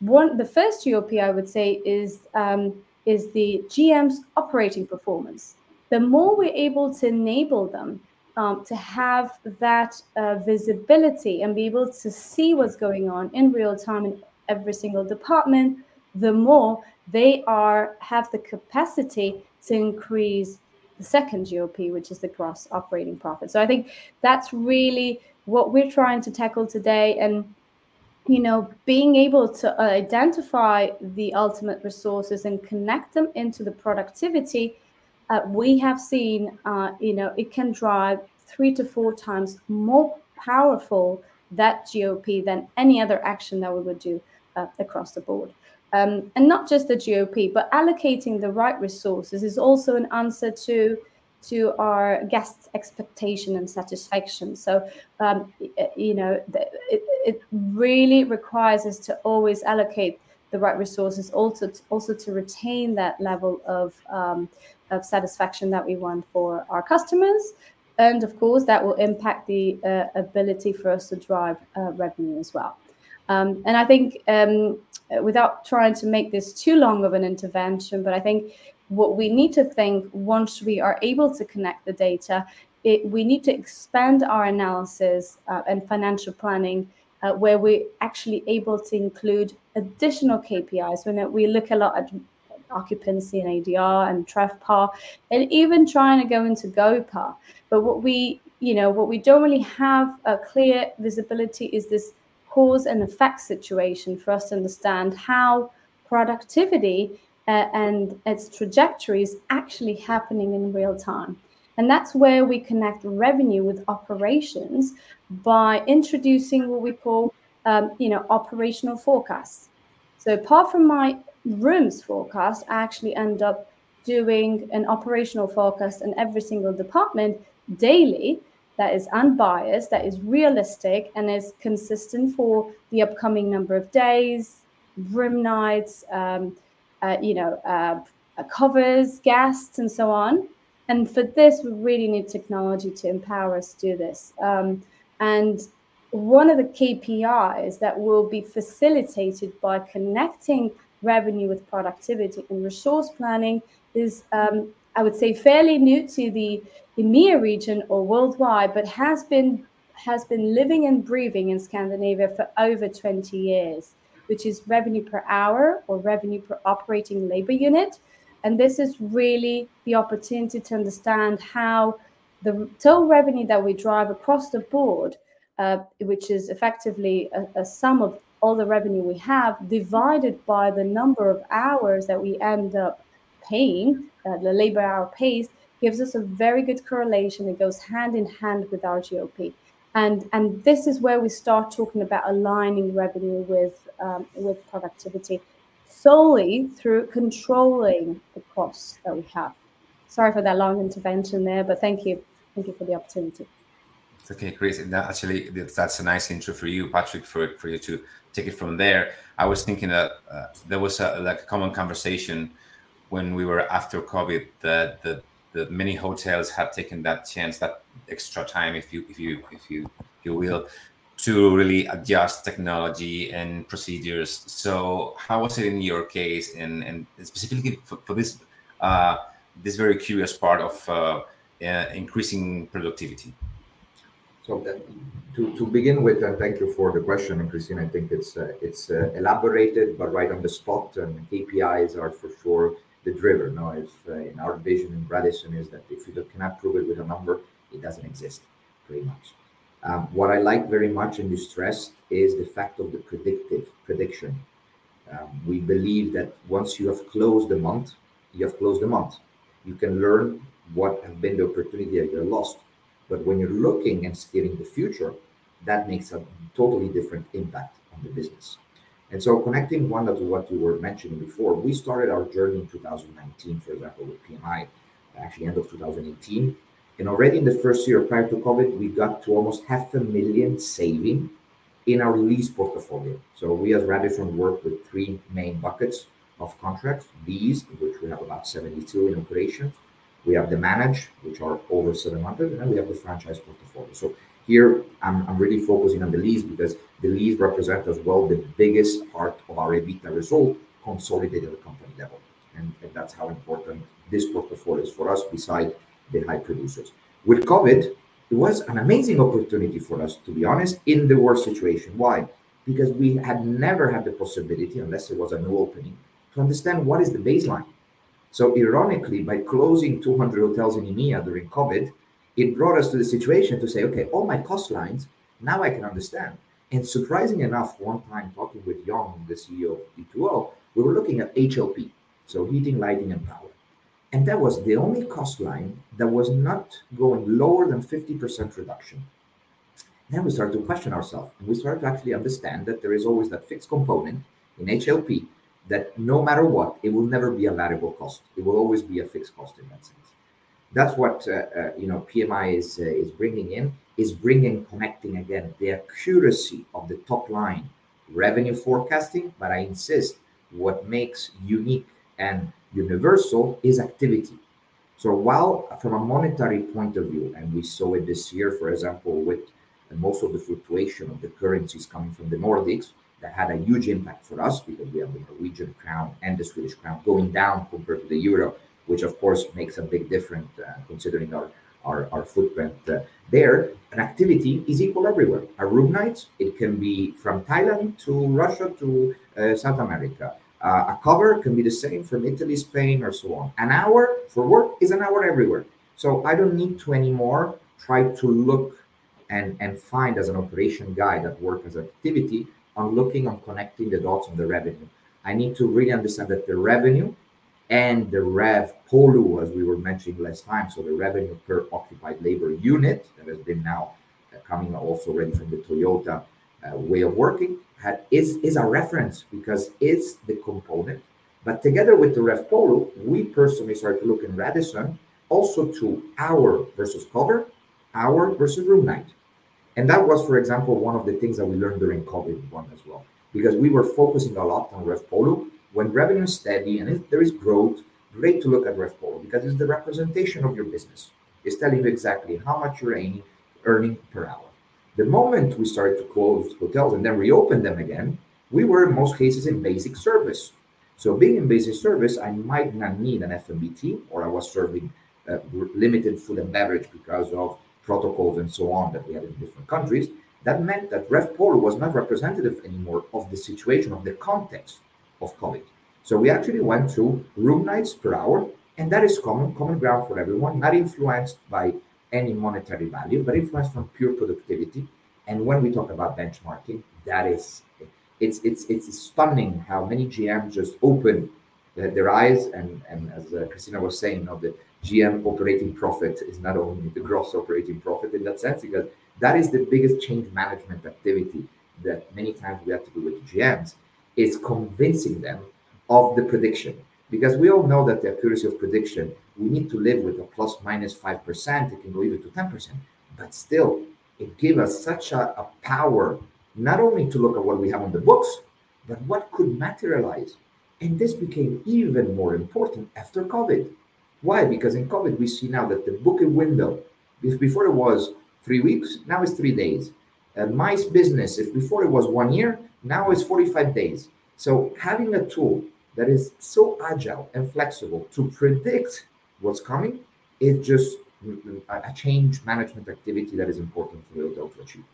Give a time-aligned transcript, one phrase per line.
[0.00, 2.74] One, the first GOP I would say is um,
[3.06, 5.56] is the GM's operating performance.
[5.88, 8.00] The more we're able to enable them
[8.36, 13.50] um, to have that uh, visibility and be able to see what's going on in
[13.52, 15.78] real time in every single department,
[16.14, 20.58] the more they are have the capacity to increase
[20.98, 23.50] the second GOP, which is the gross operating profit.
[23.50, 27.54] So I think that's really what we're trying to tackle today and
[28.26, 34.76] you know being able to identify the ultimate resources and connect them into the productivity
[35.30, 40.16] uh, we have seen uh, you know it can drive three to four times more
[40.36, 44.20] powerful that gop than any other action that we would do
[44.56, 45.52] uh, across the board.
[45.92, 50.50] Um, and not just the gop but allocating the right resources is also an answer
[50.50, 50.96] to
[51.42, 54.54] to our guests' expectation and satisfaction.
[54.56, 54.88] So,
[55.20, 55.52] um,
[55.96, 60.20] you know, it, it really requires us to always allocate
[60.50, 64.48] the right resources, also to, also to retain that level of um,
[64.90, 67.52] of satisfaction that we want for our customers,
[67.98, 72.40] and of course, that will impact the uh, ability for us to drive uh, revenue
[72.40, 72.76] as well.
[73.28, 74.78] Um, and I think, um,
[75.22, 78.52] without trying to make this too long of an intervention, but I think
[78.90, 82.44] what we need to think once we are able to connect the data,
[82.84, 86.90] it, we need to expand our analysis uh, and financial planning
[87.22, 91.06] uh, where we're actually able to include additional KPIs.
[91.06, 92.10] When we look a lot at
[92.70, 94.90] occupancy and ADR and TRevPAR,
[95.30, 97.34] and even trying to go into GOPPAR.
[97.68, 102.12] But what we, you know, what we don't really have a clear visibility is this
[102.48, 105.70] cause and effect situation for us to understand how
[106.06, 111.36] productivity uh, and its trajectory is actually happening in real time.
[111.78, 114.92] And that's where we connect revenue with operations
[115.30, 117.32] by introducing what we call,
[117.64, 119.68] um, you know, operational forecasts.
[120.18, 123.72] So apart from my rooms forecast, I actually end up
[124.04, 127.40] doing an operational forecast in every single department
[127.78, 128.40] daily
[128.76, 134.62] that is unbiased, that is realistic, and is consistent for the upcoming number of days,
[135.10, 136.56] room nights, um,
[137.02, 138.00] uh, you know, uh,
[138.44, 140.48] covers, guests, and so on.
[140.88, 144.32] And for this, we really need technology to empower us to do this.
[144.42, 144.82] Um,
[145.20, 145.60] and
[146.10, 153.10] one of the KPIs that will be facilitated by connecting revenue with productivity and resource
[153.16, 153.62] planning
[153.94, 156.62] is, um, I would say, fairly new to the
[156.98, 162.48] EMEA region or worldwide, but has been has been living and breathing in Scandinavia for
[162.56, 163.92] over 20 years,
[164.30, 167.98] which is revenue per hour or revenue per operating labor unit.
[168.44, 171.98] And this is really the opportunity to understand how
[172.44, 175.16] the total revenue that we drive across the board,
[175.58, 180.70] uh, which is effectively a, a sum of all the revenue we have divided by
[180.70, 183.04] the number of hours that we end up
[183.42, 185.48] paying, uh, the labor hour pays,
[185.80, 187.48] gives us a very good correlation.
[187.48, 189.52] It goes hand in hand with our GOP.
[189.94, 195.40] And, and this is where we start talking about aligning revenue with, um, with productivity
[195.88, 199.52] solely through controlling the costs that we have.
[200.08, 202.24] Sorry for that long intervention there, but thank you.
[202.54, 203.46] Thank you for the opportunity.
[204.30, 204.78] Okay, Chris.
[204.78, 208.46] And that actually, that's a nice intro for you, Patrick, for, for you to take
[208.46, 209.12] it from there.
[209.38, 212.50] I was thinking that uh, there was a, like a common conversation
[213.08, 217.82] when we were after COVID that the, the many hotels have taken that chance, that
[218.08, 220.68] extra time, if you if you if you if you will,
[221.18, 224.42] to really adjust technology and procedures.
[224.46, 228.38] So, how was it in your case, and and specifically for, for this
[228.80, 229.16] uh,
[229.62, 231.22] this very curious part of uh,
[231.64, 233.34] uh, increasing productivity?
[234.46, 234.80] So that,
[235.36, 238.36] to, to begin with, and thank you for the question, and Christine, I think it's
[238.36, 243.12] uh, it's uh, elaborated but right on the spot, and KPIs are for sure the
[243.12, 243.50] driver.
[243.50, 246.88] Now, if uh, in our vision in Radisson is that if you cannot prove it
[246.88, 247.40] with a number,
[247.72, 248.42] it doesn't exist,
[248.86, 249.34] pretty much.
[249.82, 253.68] Um, what I like very much and you stressed is the fact of the predictive
[253.84, 254.38] prediction.
[255.10, 257.92] Um, we believe that once you have closed the month,
[258.34, 259.16] you have closed the month.
[259.64, 262.58] You can learn what have been the opportunity that you lost
[263.10, 265.12] but when you're looking and steering the future,
[265.66, 266.22] that makes a
[266.54, 268.56] totally different impact on the business.
[269.12, 272.66] And so, connecting one to what you were mentioning before, we started our journey in
[272.68, 274.68] 2019, for example, with PMI,
[275.18, 276.56] actually end of 2018.
[276.98, 280.00] And already in the first year prior to COVID, we got to almost half a
[280.00, 281.30] million saving
[281.86, 283.18] in our lease portfolio.
[283.34, 286.06] So we as Radisson work with three main buckets
[286.38, 289.74] of contracts, lease, which we have about 72 in operations,
[290.24, 293.92] we have the managed, which are over 700, and then we have the franchise portfolio.
[293.92, 294.14] So
[294.46, 296.76] here I'm, I'm really focusing on the lease because
[297.08, 302.18] lease represent as well the biggest part of our EBITDA result consolidated at company level.
[302.56, 305.74] And, and that's how important this portfolio is for us beside
[306.12, 306.92] the high producers.
[307.24, 307.94] With COVID,
[308.30, 311.96] it was an amazing opportunity for us, to be honest, in the worst situation.
[311.96, 312.28] Why?
[312.66, 315.96] Because we had never had the possibility, unless it was a new opening,
[316.34, 317.66] to understand what is the baseline
[318.32, 321.92] so ironically, by closing 200 hotels in EMEA during COVID,
[322.36, 325.08] it brought us to the situation to say, okay, all my cost lines,
[325.40, 326.38] now I can understand.
[326.72, 331.20] And surprising enough, one time talking with Young, the CEO of D2O, we were looking
[331.20, 331.90] at HLP,
[332.26, 333.48] so heating, lighting, and power.
[334.12, 339.04] And that was the only cost line that was not going lower than 50% reduction.
[340.08, 343.06] Then we started to question ourselves, and we started to actually understand that there is
[343.06, 344.22] always that fixed component
[344.58, 345.26] in HLP
[345.68, 348.22] that no matter what, it will never be a variable cost.
[348.36, 349.96] It will always be a fixed cost in that sense.
[350.72, 355.16] That's what uh, uh, you know PMI is uh, is bringing in is bringing connecting
[355.16, 357.68] again the accuracy of the top line
[358.08, 359.34] revenue forecasting.
[359.38, 360.16] But I insist,
[360.50, 364.38] what makes unique and universal is activity.
[364.96, 368.70] So while from a monetary point of view, and we saw it this year, for
[368.70, 369.40] example, with
[369.90, 373.88] most of the fluctuation of the currencies coming from the Nordics, that had a huge
[373.88, 377.66] impact for us because we have the Norwegian crown and the Swedish crown going down
[377.70, 378.54] compared to the euro,
[378.90, 381.48] which of course makes a big difference uh, considering our
[381.84, 383.70] our, footprint uh, there.
[383.92, 385.44] An activity is equal everywhere.
[385.58, 390.34] A room night, it can be from Thailand to Russia to uh, South America.
[390.60, 393.52] A cover can be the same from Italy, Spain, or so on.
[393.56, 395.64] An hour for work is an hour everywhere.
[395.96, 398.78] So I don't need to anymore try to look
[399.30, 403.88] and, and find as an operation guy that work as activity on looking on connecting
[403.88, 404.88] the dots on the revenue.
[405.24, 407.14] I need to really understand that the revenue
[407.70, 412.20] and the rev polu, as we were mentioning last time, so the revenue per occupied
[412.20, 413.92] labor unit that has been now
[414.34, 416.22] uh, coming also already from the Toyota
[416.64, 421.02] uh, way of working, had, is, is a reference because it's the component.
[421.44, 424.98] But together with the RevPOLU, we personally started to look in Radisson
[425.28, 427.46] also to hour versus cover,
[427.94, 429.06] hour versus room night.
[429.76, 432.68] And that was, for example, one of the things that we learned during COVID one
[432.74, 436.80] as well, because we were focusing a lot on rev polu when revenue is steady
[436.80, 437.80] and there is growth,
[438.12, 441.10] great to look at RevPOLU because it's the representation of your business.
[441.44, 443.22] It's telling you exactly how much you're earning,
[443.64, 444.48] earning per hour.
[444.96, 448.18] The moment we started to close hotels and then reopen them again,
[448.50, 450.52] we were in most cases in basic service.
[450.96, 454.92] So being in basic service, I might not need an FMBT or I was serving
[455.28, 459.32] uh, limited food and beverage because of protocols and so on that we had in
[459.34, 460.08] different countries.
[460.42, 464.78] That meant that RevPOLU was not representative anymore of the situation, of the context
[465.20, 465.62] of COVID.
[466.02, 468.48] So we actually went to room nights per hour,
[468.78, 471.74] and that is common, common ground for everyone, not influenced by
[472.12, 474.86] any monetary value, but influenced from pure productivity.
[475.26, 477.62] And when we talk about benchmarking, that is
[478.18, 481.30] it's it's it's stunning how many GMs just open
[481.76, 486.20] their eyes and and as uh, Cristina was saying, you know, the GM operating profit
[486.22, 488.86] is not only the gross operating profit in that sense, because
[489.20, 491.46] that is the biggest change management activity
[491.82, 493.74] that many times we have to do with GMs
[494.16, 495.40] is convincing them
[495.88, 496.76] of the prediction.
[497.10, 500.24] Because we all know that the accuracy of prediction, we need to live with a
[500.24, 502.68] plus minus 5%, it can go even to 10%.
[503.16, 503.82] But still,
[504.18, 506.18] it gave us such a, a power,
[506.54, 508.28] not only to look at what we have on the books,
[508.86, 510.36] but what could materialize.
[510.80, 513.68] And this became even more important after COVID.
[514.22, 514.44] Why?
[514.44, 516.80] Because in COVID, we see now that the booking window,
[517.22, 518.10] if before it was
[518.44, 519.92] three weeks, now it's three days.
[520.36, 524.08] And my business, if before it was one year, now it's 45 days.
[524.36, 525.62] So having a tool
[525.96, 529.06] that is so agile and flexible to predict
[529.40, 530.00] what's coming
[530.38, 530.96] is just
[531.68, 534.84] a change management activity that is important for the hotel to achieve.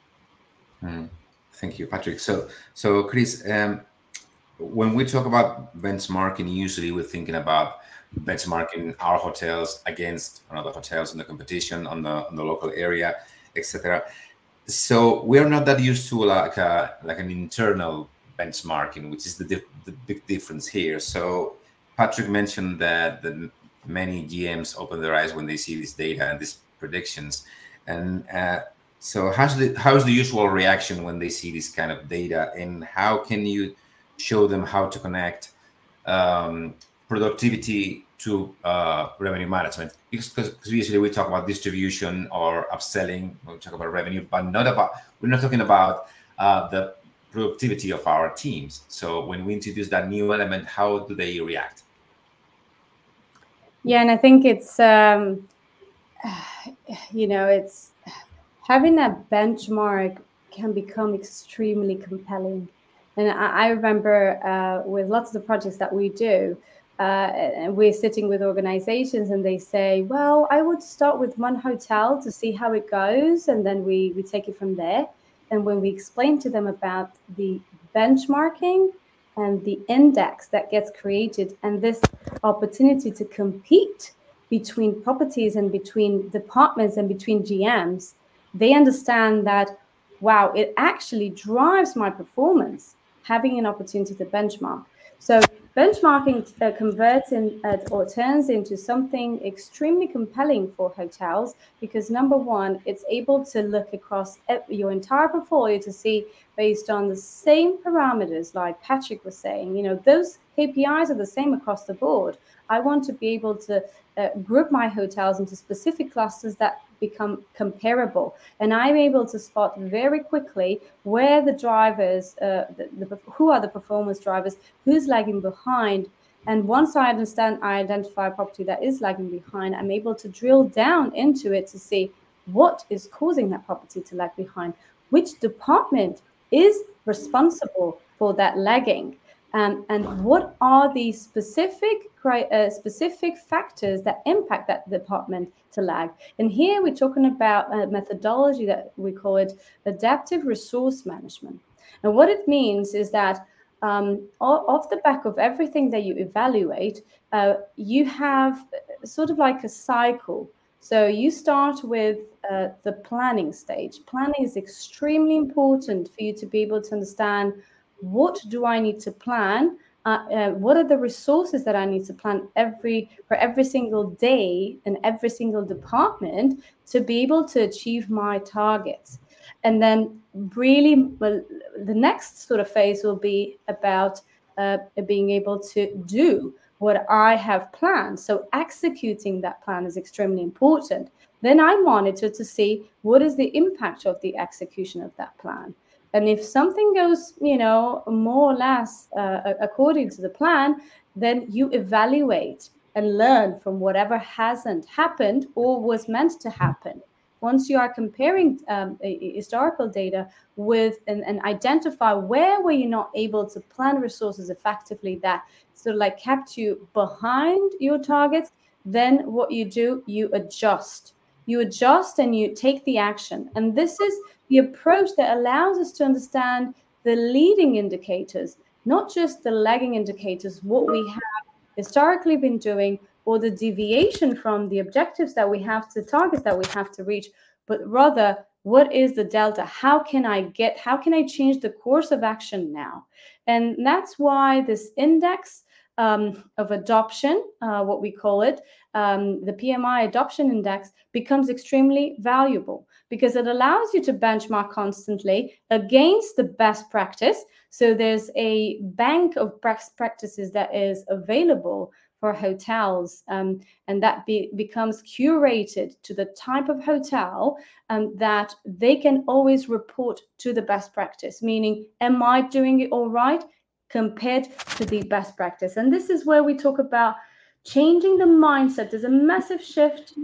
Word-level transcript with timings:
Mm. 0.82 1.08
Thank 1.52 1.78
you, 1.78 1.86
Patrick. 1.86 2.18
So, 2.18 2.48
so 2.74 3.04
Chris, 3.04 3.48
um, 3.48 3.82
when 4.58 4.94
we 4.94 5.04
talk 5.04 5.26
about 5.26 5.80
benchmarking, 5.80 6.52
usually 6.52 6.90
we're 6.90 7.04
thinking 7.04 7.36
about 7.36 7.78
benchmarking 8.20 8.96
our 9.00 9.18
hotels 9.18 9.82
against 9.86 10.42
another 10.50 10.70
hotels 10.70 11.12
in 11.12 11.18
the 11.18 11.24
competition 11.24 11.86
on 11.86 12.02
the 12.02 12.26
on 12.28 12.34
the 12.34 12.44
local 12.44 12.72
area, 12.74 13.16
etc 13.54 14.04
so 14.66 15.22
we're 15.22 15.48
not 15.48 15.64
that 15.66 15.80
used 15.80 16.08
to 16.08 16.24
like 16.24 16.56
a, 16.56 16.96
like 17.04 17.18
an 17.18 17.30
internal 17.30 18.08
benchmarking, 18.38 19.10
which 19.10 19.26
is 19.26 19.36
the, 19.36 19.62
the 19.84 19.92
big 20.06 20.26
difference 20.26 20.66
here. 20.66 20.98
So 20.98 21.56
Patrick 21.96 22.28
mentioned 22.28 22.78
that 22.80 23.22
the 23.22 23.50
many 23.86 24.26
GMs 24.26 24.78
open 24.78 25.00
their 25.00 25.14
eyes 25.14 25.34
when 25.34 25.46
they 25.46 25.56
see 25.56 25.80
this 25.80 25.92
data 25.92 26.28
and 26.28 26.40
these 26.40 26.58
predictions. 26.78 27.44
And 27.86 28.28
uh, 28.30 28.60
so 28.98 29.30
how's 29.30 29.56
the 29.56 29.74
how's 29.74 30.04
the 30.04 30.12
usual 30.12 30.48
reaction 30.48 31.04
when 31.04 31.18
they 31.18 31.28
see 31.28 31.52
this 31.52 31.70
kind 31.70 31.92
of 31.92 32.08
data, 32.08 32.52
and 32.56 32.84
how 32.84 33.18
can 33.18 33.46
you 33.46 33.76
show 34.16 34.46
them 34.46 34.64
how 34.64 34.88
to 34.88 34.98
connect 34.98 35.52
um, 36.06 36.74
productivity 37.08 38.05
to 38.18 38.54
uh, 38.64 39.10
revenue 39.18 39.46
management. 39.46 39.92
Because 40.10 40.54
usually 40.64 40.98
we 40.98 41.10
talk 41.10 41.28
about 41.28 41.46
distribution 41.46 42.28
or 42.32 42.66
upselling 42.72 43.34
we 43.46 43.58
talk 43.58 43.74
about 43.74 43.92
revenue 43.92 44.26
but 44.30 44.42
not 44.42 44.66
about 44.66 44.90
we're 45.20 45.28
not 45.28 45.40
talking 45.40 45.60
about 45.60 46.08
uh, 46.38 46.68
the 46.68 46.94
productivity 47.30 47.90
of 47.90 48.06
our 48.06 48.30
teams. 48.30 48.82
So 48.88 49.26
when 49.26 49.44
we 49.44 49.52
introduce 49.52 49.88
that 49.90 50.08
new 50.08 50.32
element 50.32 50.66
how 50.66 51.00
do 51.00 51.14
they 51.14 51.40
react? 51.40 51.82
Yeah 53.84 54.00
and 54.00 54.10
i 54.10 54.16
think 54.16 54.44
it's 54.44 54.80
um, 54.80 55.46
you 57.12 57.26
know 57.26 57.46
it's 57.46 57.92
having 58.66 58.96
that 58.96 59.30
benchmark 59.30 60.18
can 60.50 60.72
become 60.72 61.14
extremely 61.14 61.96
compelling. 61.96 62.68
And 63.18 63.30
i, 63.30 63.66
I 63.66 63.68
remember 63.68 64.42
uh, 64.42 64.88
with 64.88 65.08
lots 65.08 65.28
of 65.30 65.42
the 65.42 65.46
projects 65.46 65.76
that 65.76 65.92
we 65.92 66.08
do 66.08 66.56
uh, 66.98 67.02
and 67.34 67.76
we're 67.76 67.92
sitting 67.92 68.28
with 68.28 68.42
organizations 68.42 69.30
and 69.30 69.44
they 69.44 69.58
say, 69.58 70.02
well, 70.02 70.48
I 70.50 70.62
would 70.62 70.82
start 70.82 71.18
with 71.18 71.36
one 71.36 71.54
hotel 71.54 72.20
to 72.22 72.32
see 72.32 72.52
how 72.52 72.72
it 72.72 72.90
goes, 72.90 73.48
and 73.48 73.64
then 73.66 73.84
we, 73.84 74.12
we 74.16 74.22
take 74.22 74.48
it 74.48 74.56
from 74.56 74.76
there. 74.76 75.06
And 75.50 75.64
when 75.64 75.80
we 75.80 75.90
explain 75.90 76.38
to 76.40 76.50
them 76.50 76.66
about 76.66 77.12
the 77.36 77.60
benchmarking 77.94 78.92
and 79.36 79.62
the 79.64 79.78
index 79.88 80.48
that 80.48 80.70
gets 80.70 80.90
created 80.98 81.56
and 81.62 81.80
this 81.80 82.00
opportunity 82.42 83.10
to 83.10 83.24
compete 83.26 84.12
between 84.48 85.02
properties 85.02 85.56
and 85.56 85.70
between 85.70 86.28
departments 86.30 86.96
and 86.96 87.08
between 87.08 87.42
GMs, 87.42 88.14
they 88.54 88.72
understand 88.72 89.46
that, 89.46 89.78
wow, 90.20 90.50
it 90.52 90.72
actually 90.78 91.28
drives 91.30 91.94
my 91.94 92.08
performance 92.08 92.94
having 93.22 93.58
an 93.58 93.66
opportunity 93.66 94.14
to 94.14 94.24
benchmark. 94.24 94.84
So 95.18 95.40
benchmarking 95.76 96.50
uh, 96.62 96.72
converts 96.76 97.32
in, 97.32 97.60
uh, 97.64 97.76
or 97.90 98.08
turns 98.08 98.48
into 98.48 98.76
something 98.78 99.44
extremely 99.44 100.06
compelling 100.08 100.72
for 100.74 100.88
hotels 100.90 101.54
because 101.80 102.10
number 102.10 102.36
one, 102.36 102.80
it's 102.86 103.04
able 103.10 103.44
to 103.44 103.62
look 103.62 103.92
across 103.92 104.38
your 104.68 104.90
entire 104.90 105.28
portfolio 105.28 105.78
to 105.78 105.92
see 105.92 106.24
based 106.56 106.88
on 106.88 107.08
the 107.08 107.16
same 107.16 107.76
parameters, 107.78 108.54
like 108.54 108.80
Patrick 108.82 109.22
was 109.22 109.36
saying. 109.36 109.76
You 109.76 109.82
know, 109.82 110.02
those 110.06 110.38
KPIs 110.56 111.10
are 111.10 111.14
the 111.14 111.26
same 111.26 111.52
across 111.52 111.84
the 111.84 111.92
board. 111.94 112.38
I 112.70 112.80
want 112.80 113.04
to 113.04 113.12
be 113.12 113.28
able 113.28 113.54
to 113.56 113.84
uh, 114.16 114.28
group 114.42 114.72
my 114.72 114.88
hotels 114.88 115.40
into 115.40 115.54
specific 115.54 116.10
clusters 116.10 116.56
that 116.56 116.80
become 117.00 117.44
comparable. 117.54 118.36
And 118.60 118.72
I'm 118.72 118.96
able 118.96 119.26
to 119.26 119.38
spot 119.38 119.78
very 119.78 120.20
quickly 120.20 120.80
where 121.04 121.44
the 121.44 121.52
drivers, 121.52 122.36
uh, 122.38 122.66
the, 122.76 122.88
the, 123.06 123.18
who 123.26 123.50
are 123.50 123.60
the 123.60 123.68
performance 123.68 124.18
drivers, 124.18 124.56
who's 124.84 125.06
lagging 125.06 125.40
behind. 125.40 126.08
And 126.46 126.66
once 126.66 126.96
I 126.96 127.10
understand, 127.10 127.58
I 127.62 127.78
identify 127.78 128.28
a 128.28 128.30
property 128.30 128.64
that 128.64 128.82
is 128.82 129.00
lagging 129.00 129.30
behind, 129.30 129.74
I'm 129.74 129.90
able 129.90 130.14
to 130.14 130.28
drill 130.28 130.64
down 130.64 131.14
into 131.14 131.52
it 131.52 131.66
to 131.68 131.78
see 131.78 132.10
what 132.46 132.84
is 132.90 133.08
causing 133.08 133.50
that 133.50 133.66
property 133.66 134.00
to 134.00 134.14
lag 134.14 134.34
behind, 134.36 134.74
which 135.10 135.40
department 135.40 136.22
is 136.52 136.82
responsible 137.04 138.00
for 138.18 138.34
that 138.34 138.56
lagging. 138.58 139.16
Um, 139.56 139.86
and 139.88 140.22
what 140.22 140.54
are 140.60 140.92
the 140.92 141.12
specific 141.12 142.10
uh, 142.26 142.68
specific 142.68 143.38
factors 143.38 144.02
that 144.02 144.20
impact 144.26 144.68
that 144.68 144.90
department 144.90 145.50
to 145.72 145.80
lag? 145.80 146.10
And 146.38 146.52
here 146.52 146.82
we're 146.82 146.94
talking 146.94 147.24
about 147.24 147.72
a 147.72 147.86
methodology 147.86 148.66
that 148.66 148.92
we 148.98 149.12
call 149.12 149.38
it 149.38 149.54
adaptive 149.86 150.44
resource 150.44 151.06
management. 151.06 151.58
And 152.02 152.14
what 152.14 152.28
it 152.28 152.46
means 152.46 152.92
is 152.92 153.10
that 153.12 153.46
um, 153.80 154.28
off 154.40 154.90
the 154.90 154.98
back 154.98 155.24
of 155.24 155.38
everything 155.38 155.88
that 155.88 156.02
you 156.02 156.16
evaluate, 156.16 157.00
uh, 157.32 157.54
you 157.76 158.04
have 158.04 158.62
sort 159.04 159.30
of 159.30 159.38
like 159.38 159.64
a 159.64 159.70
cycle. 159.70 160.50
So 160.80 161.06
you 161.06 161.30
start 161.30 161.82
with 161.82 162.18
uh, 162.50 162.68
the 162.82 162.92
planning 162.92 163.54
stage. 163.54 164.00
Planning 164.04 164.44
is 164.44 164.58
extremely 164.58 165.36
important 165.36 166.10
for 166.14 166.22
you 166.22 166.34
to 166.34 166.44
be 166.44 166.60
able 166.60 166.82
to 166.82 166.92
understand 166.92 167.54
what 168.00 168.40
do 168.48 168.64
I 168.64 168.80
need 168.80 169.00
to 169.00 169.12
plan? 169.12 169.78
Uh, 170.04 170.24
uh, 170.32 170.50
what 170.50 170.76
are 170.76 170.86
the 170.86 170.96
resources 170.96 171.64
that 171.64 171.74
I 171.74 171.84
need 171.84 172.04
to 172.06 172.14
plan 172.14 172.46
every 172.54 173.10
for 173.26 173.36
every 173.38 173.64
single 173.64 174.10
day 174.10 174.76
in 174.84 174.98
every 175.02 175.28
single 175.28 175.64
department 175.64 176.62
to 176.92 177.00
be 177.00 177.22
able 177.22 177.44
to 177.48 177.62
achieve 177.62 178.08
my 178.08 178.38
targets? 178.38 179.18
And 179.64 179.82
then, 179.82 180.20
really, 180.54 180.94
well, 181.18 181.42
the 181.84 181.94
next 181.94 182.46
sort 182.46 182.60
of 182.60 182.70
phase 182.70 183.02
will 183.02 183.16
be 183.16 183.58
about 183.66 184.20
uh, 184.58 184.78
being 185.06 185.30
able 185.30 185.58
to 185.58 185.96
do 186.06 186.54
what 186.78 187.04
I 187.10 187.34
have 187.34 187.72
planned. 187.72 188.20
So, 188.20 188.46
executing 188.52 189.40
that 189.40 189.62
plan 189.64 189.86
is 189.86 189.96
extremely 189.96 190.42
important. 190.42 191.10
Then 191.42 191.58
I 191.58 191.76
monitor 191.80 192.28
to 192.28 192.44
see 192.44 192.88
what 193.02 193.22
is 193.22 193.36
the 193.36 193.54
impact 193.56 194.06
of 194.06 194.20
the 194.20 194.36
execution 194.36 195.02
of 195.02 195.10
that 195.16 195.36
plan. 195.38 195.74
And 196.16 196.30
if 196.30 196.42
something 196.42 196.94
goes, 196.94 197.34
you 197.42 197.58
know, 197.58 198.02
more 198.06 198.52
or 198.52 198.56
less 198.56 199.08
uh, 199.18 199.52
according 199.60 200.08
to 200.12 200.22
the 200.22 200.30
plan, 200.30 200.80
then 201.14 201.44
you 201.50 201.68
evaluate 201.72 202.70
and 202.94 203.18
learn 203.18 203.60
from 203.60 203.78
whatever 203.80 204.16
hasn't 204.16 204.86
happened 204.86 205.46
or 205.56 205.78
was 205.78 206.08
meant 206.08 206.40
to 206.40 206.48
happen. 206.48 207.02
Once 207.42 207.68
you 207.68 207.76
are 207.76 207.92
comparing 207.92 208.58
um, 208.68 208.98
historical 209.02 209.90
data 209.90 210.26
with 210.56 210.96
and, 211.06 211.22
and 211.26 211.42
identify 211.42 212.14
where 212.14 212.62
were 212.62 212.72
you 212.72 212.86
not 212.86 213.10
able 213.14 213.44
to 213.50 213.60
plan 213.60 214.00
resources 214.00 214.48
effectively 214.48 215.16
that 215.22 215.42
sort 215.74 215.96
of 215.96 215.98
like 216.00 216.18
kept 216.18 216.56
you 216.56 216.88
behind 216.94 217.72
your 217.78 217.98
targets, 217.98 218.52
then 218.86 219.30
what 219.30 219.50
you 219.50 219.66
do, 219.66 220.02
you 220.06 220.30
adjust. 220.32 221.12
You 221.44 221.60
adjust 221.60 222.18
and 222.18 222.34
you 222.34 222.54
take 222.54 222.82
the 222.86 222.96
action. 222.96 223.50
And 223.54 223.76
this 223.76 224.00
is 224.00 224.14
the 224.48 224.58
approach 224.58 225.10
that 225.16 225.36
allows 225.36 225.78
us 225.78 225.92
to 225.92 226.04
understand 226.04 226.74
the 227.04 227.16
leading 227.16 227.76
indicators, 227.76 228.56
not 228.84 229.12
just 229.12 229.42
the 229.42 229.50
lagging 229.50 229.94
indicators, 229.94 230.62
what 230.62 230.86
we 230.86 230.98
have 231.10 231.22
historically 231.76 232.36
been 232.36 232.58
doing, 232.58 232.98
or 233.24 233.38
the 233.38 233.50
deviation 233.50 234.36
from 234.36 234.68
the 234.68 234.78
objectives 234.78 235.34
that 235.34 235.48
we 235.48 235.60
have 235.60 235.92
to 235.92 236.02
targets 236.02 236.42
that 236.42 236.56
we 236.56 236.64
have 236.66 236.90
to 236.92 237.04
reach, 237.04 237.28
but 237.66 237.80
rather 237.86 238.36
what 238.62 238.92
is 238.92 239.14
the 239.14 239.22
delta? 239.22 239.64
How 239.64 240.02
can 240.02 240.26
I 240.26 240.42
get, 240.42 240.76
how 240.76 240.96
can 240.96 241.14
I 241.14 241.24
change 241.24 241.60
the 241.60 241.70
course 241.70 242.10
of 242.10 242.24
action 242.24 242.72
now? 242.72 243.06
And 243.46 243.86
that's 243.86 244.18
why 244.18 244.62
this 244.62 244.90
index 244.96 245.62
um, 245.98 246.50
of 246.58 246.72
adoption, 246.72 247.44
uh, 247.62 247.84
what 247.84 248.02
we 248.02 248.10
call 248.10 248.42
it, 248.42 248.60
um, 248.94 249.44
the 249.44 249.52
PMI 249.52 250.08
adoption 250.08 250.50
index, 250.50 250.90
becomes 251.12 251.48
extremely 251.48 252.16
valuable 252.18 252.88
because 253.08 253.36
it 253.36 253.46
allows 253.46 253.94
you 253.94 254.02
to 254.02 254.12
benchmark 254.12 254.70
constantly 254.70 255.58
against 255.70 256.36
the 256.36 256.44
best 256.44 256.90
practice. 256.90 257.44
So 257.70 257.94
there's 257.94 258.30
a 258.36 258.80
bank 258.82 259.36
of 259.36 259.60
best 259.60 259.96
practices 259.96 260.50
that 260.52 260.74
is 260.74 261.04
available 261.08 261.92
for 262.18 262.32
hotels, 262.32 263.22
um, 263.28 263.60
and 263.88 264.02
that 264.02 264.24
be, 264.24 264.50
becomes 264.56 265.02
curated 265.02 265.94
to 266.02 266.14
the 266.14 266.24
type 266.36 266.68
of 266.68 266.82
hotel 266.82 267.58
um, 267.90 268.16
that 268.16 268.54
they 268.64 268.96
can 268.96 269.22
always 269.28 269.68
report 269.68 270.20
to 270.38 270.54
the 270.54 270.62
best 270.62 270.94
practice. 270.94 271.42
Meaning, 271.42 271.86
am 272.00 272.22
I 272.22 272.40
doing 272.40 272.80
it 272.80 272.90
all 272.90 273.10
right 273.10 273.44
compared 273.90 274.48
to 274.76 274.86
the 274.86 275.02
best 275.02 275.36
practice? 275.36 275.76
And 275.76 275.92
this 275.92 276.08
is 276.08 276.24
where 276.24 276.42
we 276.42 276.56
talk 276.56 276.78
about 276.78 277.16
changing 277.64 278.16
the 278.16 278.24
mindset. 278.24 278.90
There's 278.90 279.04
a 279.04 279.10
massive 279.10 279.62
shift 279.62 280.14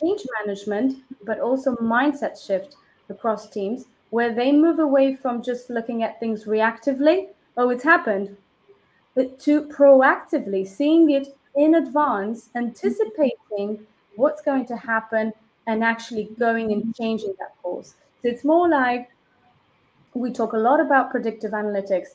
change 0.00 0.22
management, 0.44 0.98
but 1.24 1.40
also 1.40 1.74
mindset 1.76 2.44
shift 2.44 2.76
across 3.08 3.48
teams 3.48 3.86
where 4.10 4.34
they 4.34 4.52
move 4.52 4.78
away 4.78 5.14
from 5.14 5.42
just 5.42 5.70
looking 5.70 6.02
at 6.02 6.20
things 6.20 6.44
reactively, 6.44 7.28
oh, 7.56 7.70
it's 7.70 7.84
happened, 7.84 8.36
but 9.14 9.38
to 9.40 9.62
proactively 9.62 10.66
seeing 10.66 11.10
it 11.10 11.34
in 11.56 11.76
advance, 11.76 12.50
anticipating 12.54 13.86
what's 14.16 14.42
going 14.42 14.66
to 14.66 14.76
happen, 14.76 15.32
and 15.66 15.84
actually 15.84 16.24
going 16.38 16.72
and 16.72 16.94
changing 16.94 17.34
that 17.38 17.54
course. 17.62 17.94
So 18.20 18.28
it's 18.28 18.44
more 18.44 18.68
like 18.68 19.10
we 20.14 20.32
talk 20.32 20.52
a 20.52 20.58
lot 20.58 20.80
about 20.80 21.10
predictive 21.10 21.52
analytics, 21.52 22.08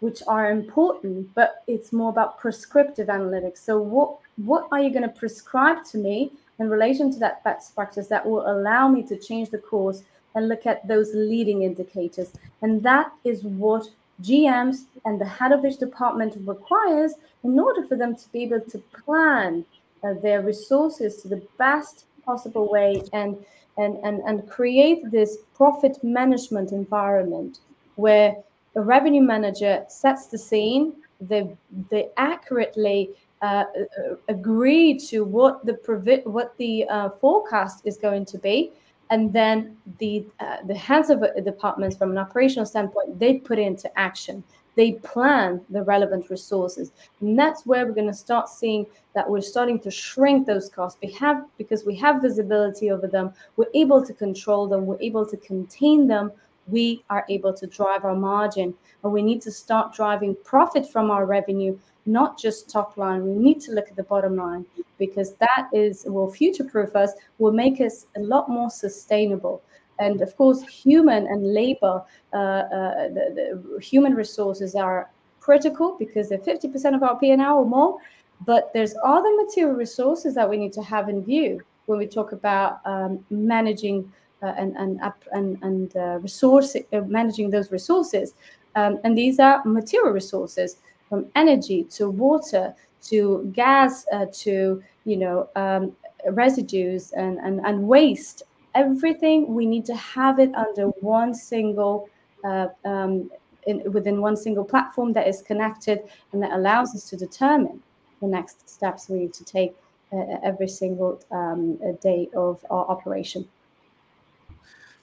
which 0.00 0.22
are 0.26 0.50
important, 0.50 1.34
but 1.34 1.62
it's 1.66 1.92
more 1.92 2.10
about 2.10 2.38
prescriptive 2.38 3.08
analytics. 3.08 3.58
So 3.58 3.78
what 3.78 4.18
what 4.36 4.68
are 4.72 4.80
you 4.80 4.90
going 4.90 5.02
to 5.02 5.20
prescribe 5.20 5.84
to 5.86 5.98
me 5.98 6.32
in 6.62 6.70
relation 6.70 7.12
to 7.12 7.18
that 7.18 7.42
best 7.44 7.74
practice 7.74 8.06
that 8.06 8.24
will 8.24 8.48
allow 8.50 8.88
me 8.88 9.02
to 9.02 9.16
change 9.16 9.50
the 9.50 9.58
course 9.58 10.02
and 10.34 10.48
look 10.48 10.64
at 10.64 10.86
those 10.86 11.10
leading 11.14 11.62
indicators. 11.62 12.30
And 12.62 12.82
that 12.84 13.12
is 13.24 13.42
what 13.42 13.88
GMs 14.22 14.84
and 15.04 15.20
the 15.20 15.26
head 15.26 15.52
of 15.52 15.64
each 15.64 15.78
department 15.78 16.34
requires 16.46 17.14
in 17.42 17.58
order 17.58 17.84
for 17.86 17.96
them 17.96 18.14
to 18.14 18.32
be 18.32 18.44
able 18.44 18.60
to 18.60 18.78
plan 19.04 19.64
uh, 20.04 20.14
their 20.22 20.40
resources 20.42 21.20
to 21.22 21.28
the 21.28 21.42
best 21.58 22.04
possible 22.24 22.70
way 22.70 23.02
and, 23.12 23.36
and, 23.76 23.96
and, 24.04 24.20
and 24.20 24.48
create 24.48 25.10
this 25.10 25.38
profit 25.54 26.02
management 26.04 26.70
environment 26.72 27.58
where 27.96 28.36
a 28.76 28.80
revenue 28.80 29.22
manager 29.22 29.84
sets 29.88 30.26
the 30.26 30.38
scene, 30.38 30.94
they, 31.20 31.50
they 31.90 32.08
accurately 32.16 33.10
uh, 33.42 33.64
uh, 33.80 34.14
agree 34.28 34.96
to 34.96 35.24
what 35.24 35.66
the 35.66 35.74
provi- 35.74 36.22
what 36.24 36.56
the 36.58 36.84
uh, 36.88 37.10
forecast 37.20 37.82
is 37.84 37.96
going 37.96 38.24
to 38.24 38.38
be, 38.38 38.70
and 39.10 39.32
then 39.32 39.76
the 39.98 40.24
uh, 40.38 40.58
the 40.66 40.74
heads 40.74 41.10
of 41.10 41.24
departments, 41.44 41.96
from 41.96 42.12
an 42.12 42.18
operational 42.18 42.64
standpoint, 42.64 43.18
they 43.18 43.38
put 43.38 43.58
into 43.58 43.90
action. 43.98 44.44
They 44.74 44.92
plan 44.92 45.60
the 45.68 45.82
relevant 45.82 46.30
resources, 46.30 46.92
and 47.20 47.36
that's 47.36 47.66
where 47.66 47.84
we're 47.84 47.92
going 47.92 48.06
to 48.06 48.14
start 48.14 48.48
seeing 48.48 48.86
that 49.14 49.28
we're 49.28 49.40
starting 49.40 49.80
to 49.80 49.90
shrink 49.90 50.46
those 50.46 50.68
costs. 50.70 50.98
We 51.02 51.10
have 51.12 51.44
because 51.58 51.84
we 51.84 51.96
have 51.96 52.22
visibility 52.22 52.92
over 52.92 53.08
them. 53.08 53.34
We're 53.56 53.74
able 53.74 54.06
to 54.06 54.14
control 54.14 54.68
them. 54.68 54.86
We're 54.86 55.02
able 55.02 55.26
to 55.26 55.36
contain 55.36 56.06
them 56.06 56.30
we 56.66 57.04
are 57.10 57.24
able 57.28 57.52
to 57.52 57.66
drive 57.66 58.04
our 58.04 58.14
margin 58.14 58.74
But 59.02 59.10
we 59.10 59.22
need 59.22 59.42
to 59.42 59.50
start 59.50 59.94
driving 59.94 60.36
profit 60.44 60.90
from 60.90 61.10
our 61.10 61.26
revenue 61.26 61.78
not 62.06 62.38
just 62.38 62.68
top 62.68 62.96
line. 62.96 63.24
We 63.24 63.34
need 63.34 63.60
to 63.62 63.72
look 63.72 63.88
at 63.88 63.96
the 63.96 64.02
bottom 64.02 64.36
line 64.36 64.66
because 64.98 65.34
that 65.34 65.68
is 65.72 66.04
will 66.06 66.30
future 66.30 66.64
proof 66.64 66.94
us, 66.96 67.12
will 67.38 67.52
make 67.52 67.80
us 67.80 68.06
a 68.16 68.20
lot 68.20 68.48
more 68.48 68.70
sustainable. 68.70 69.62
And 69.98 70.20
of 70.20 70.36
course, 70.36 70.62
human 70.62 71.26
and 71.26 71.54
labor, 71.54 72.02
uh, 72.32 72.36
uh, 72.36 73.08
the, 73.08 73.62
the, 73.74 73.80
human 73.80 74.14
resources 74.14 74.74
are 74.74 75.10
critical 75.40 75.96
because 75.98 76.28
they're 76.28 76.38
50% 76.38 76.94
of 76.94 77.02
our 77.02 77.18
P&L 77.18 77.40
or 77.40 77.66
more. 77.66 77.98
But 78.44 78.72
there's 78.72 78.94
other 79.04 79.30
material 79.36 79.76
resources 79.76 80.34
that 80.34 80.48
we 80.48 80.56
need 80.56 80.72
to 80.72 80.82
have 80.82 81.08
in 81.08 81.22
view 81.22 81.60
when 81.86 81.98
we 81.98 82.06
talk 82.06 82.32
about 82.32 82.80
um, 82.84 83.24
managing 83.30 84.10
uh, 84.42 84.54
and 84.58 84.76
and 84.76 85.00
and, 85.32 85.62
and 85.62 85.96
uh, 85.96 86.18
resource 86.20 86.76
uh, 86.76 87.00
managing 87.06 87.50
those 87.50 87.70
resources. 87.70 88.34
Um, 88.74 88.98
and 89.04 89.16
these 89.16 89.38
are 89.38 89.62
material 89.64 90.12
resources 90.12 90.78
from 91.08 91.26
energy 91.34 91.84
to 91.84 92.08
water 92.08 92.74
to 93.02 93.50
gas 93.54 94.06
uh, 94.12 94.26
to 94.32 94.82
you 95.04 95.16
know 95.16 95.48
um, 95.56 95.94
residues 96.30 97.12
and, 97.12 97.38
and, 97.38 97.60
and 97.66 97.86
waste 97.86 98.44
everything 98.74 99.54
we 99.54 99.66
need 99.66 99.84
to 99.84 99.94
have 99.96 100.38
it 100.38 100.54
under 100.54 100.86
one 101.00 101.34
single 101.34 102.08
uh, 102.44 102.68
um, 102.84 103.30
in, 103.66 103.82
within 103.92 104.20
one 104.20 104.36
single 104.36 104.64
platform 104.64 105.12
that 105.12 105.28
is 105.28 105.42
connected 105.42 106.00
and 106.32 106.42
that 106.42 106.52
allows 106.52 106.94
us 106.94 107.08
to 107.10 107.16
determine 107.16 107.82
the 108.20 108.26
next 108.26 108.68
steps 108.68 109.08
we 109.08 109.18
need 109.18 109.34
to 109.34 109.44
take 109.44 109.74
uh, 110.12 110.36
every 110.42 110.68
single 110.68 111.20
um, 111.30 111.78
day 112.00 112.28
of 112.34 112.64
our 112.70 112.86
operation 112.86 113.46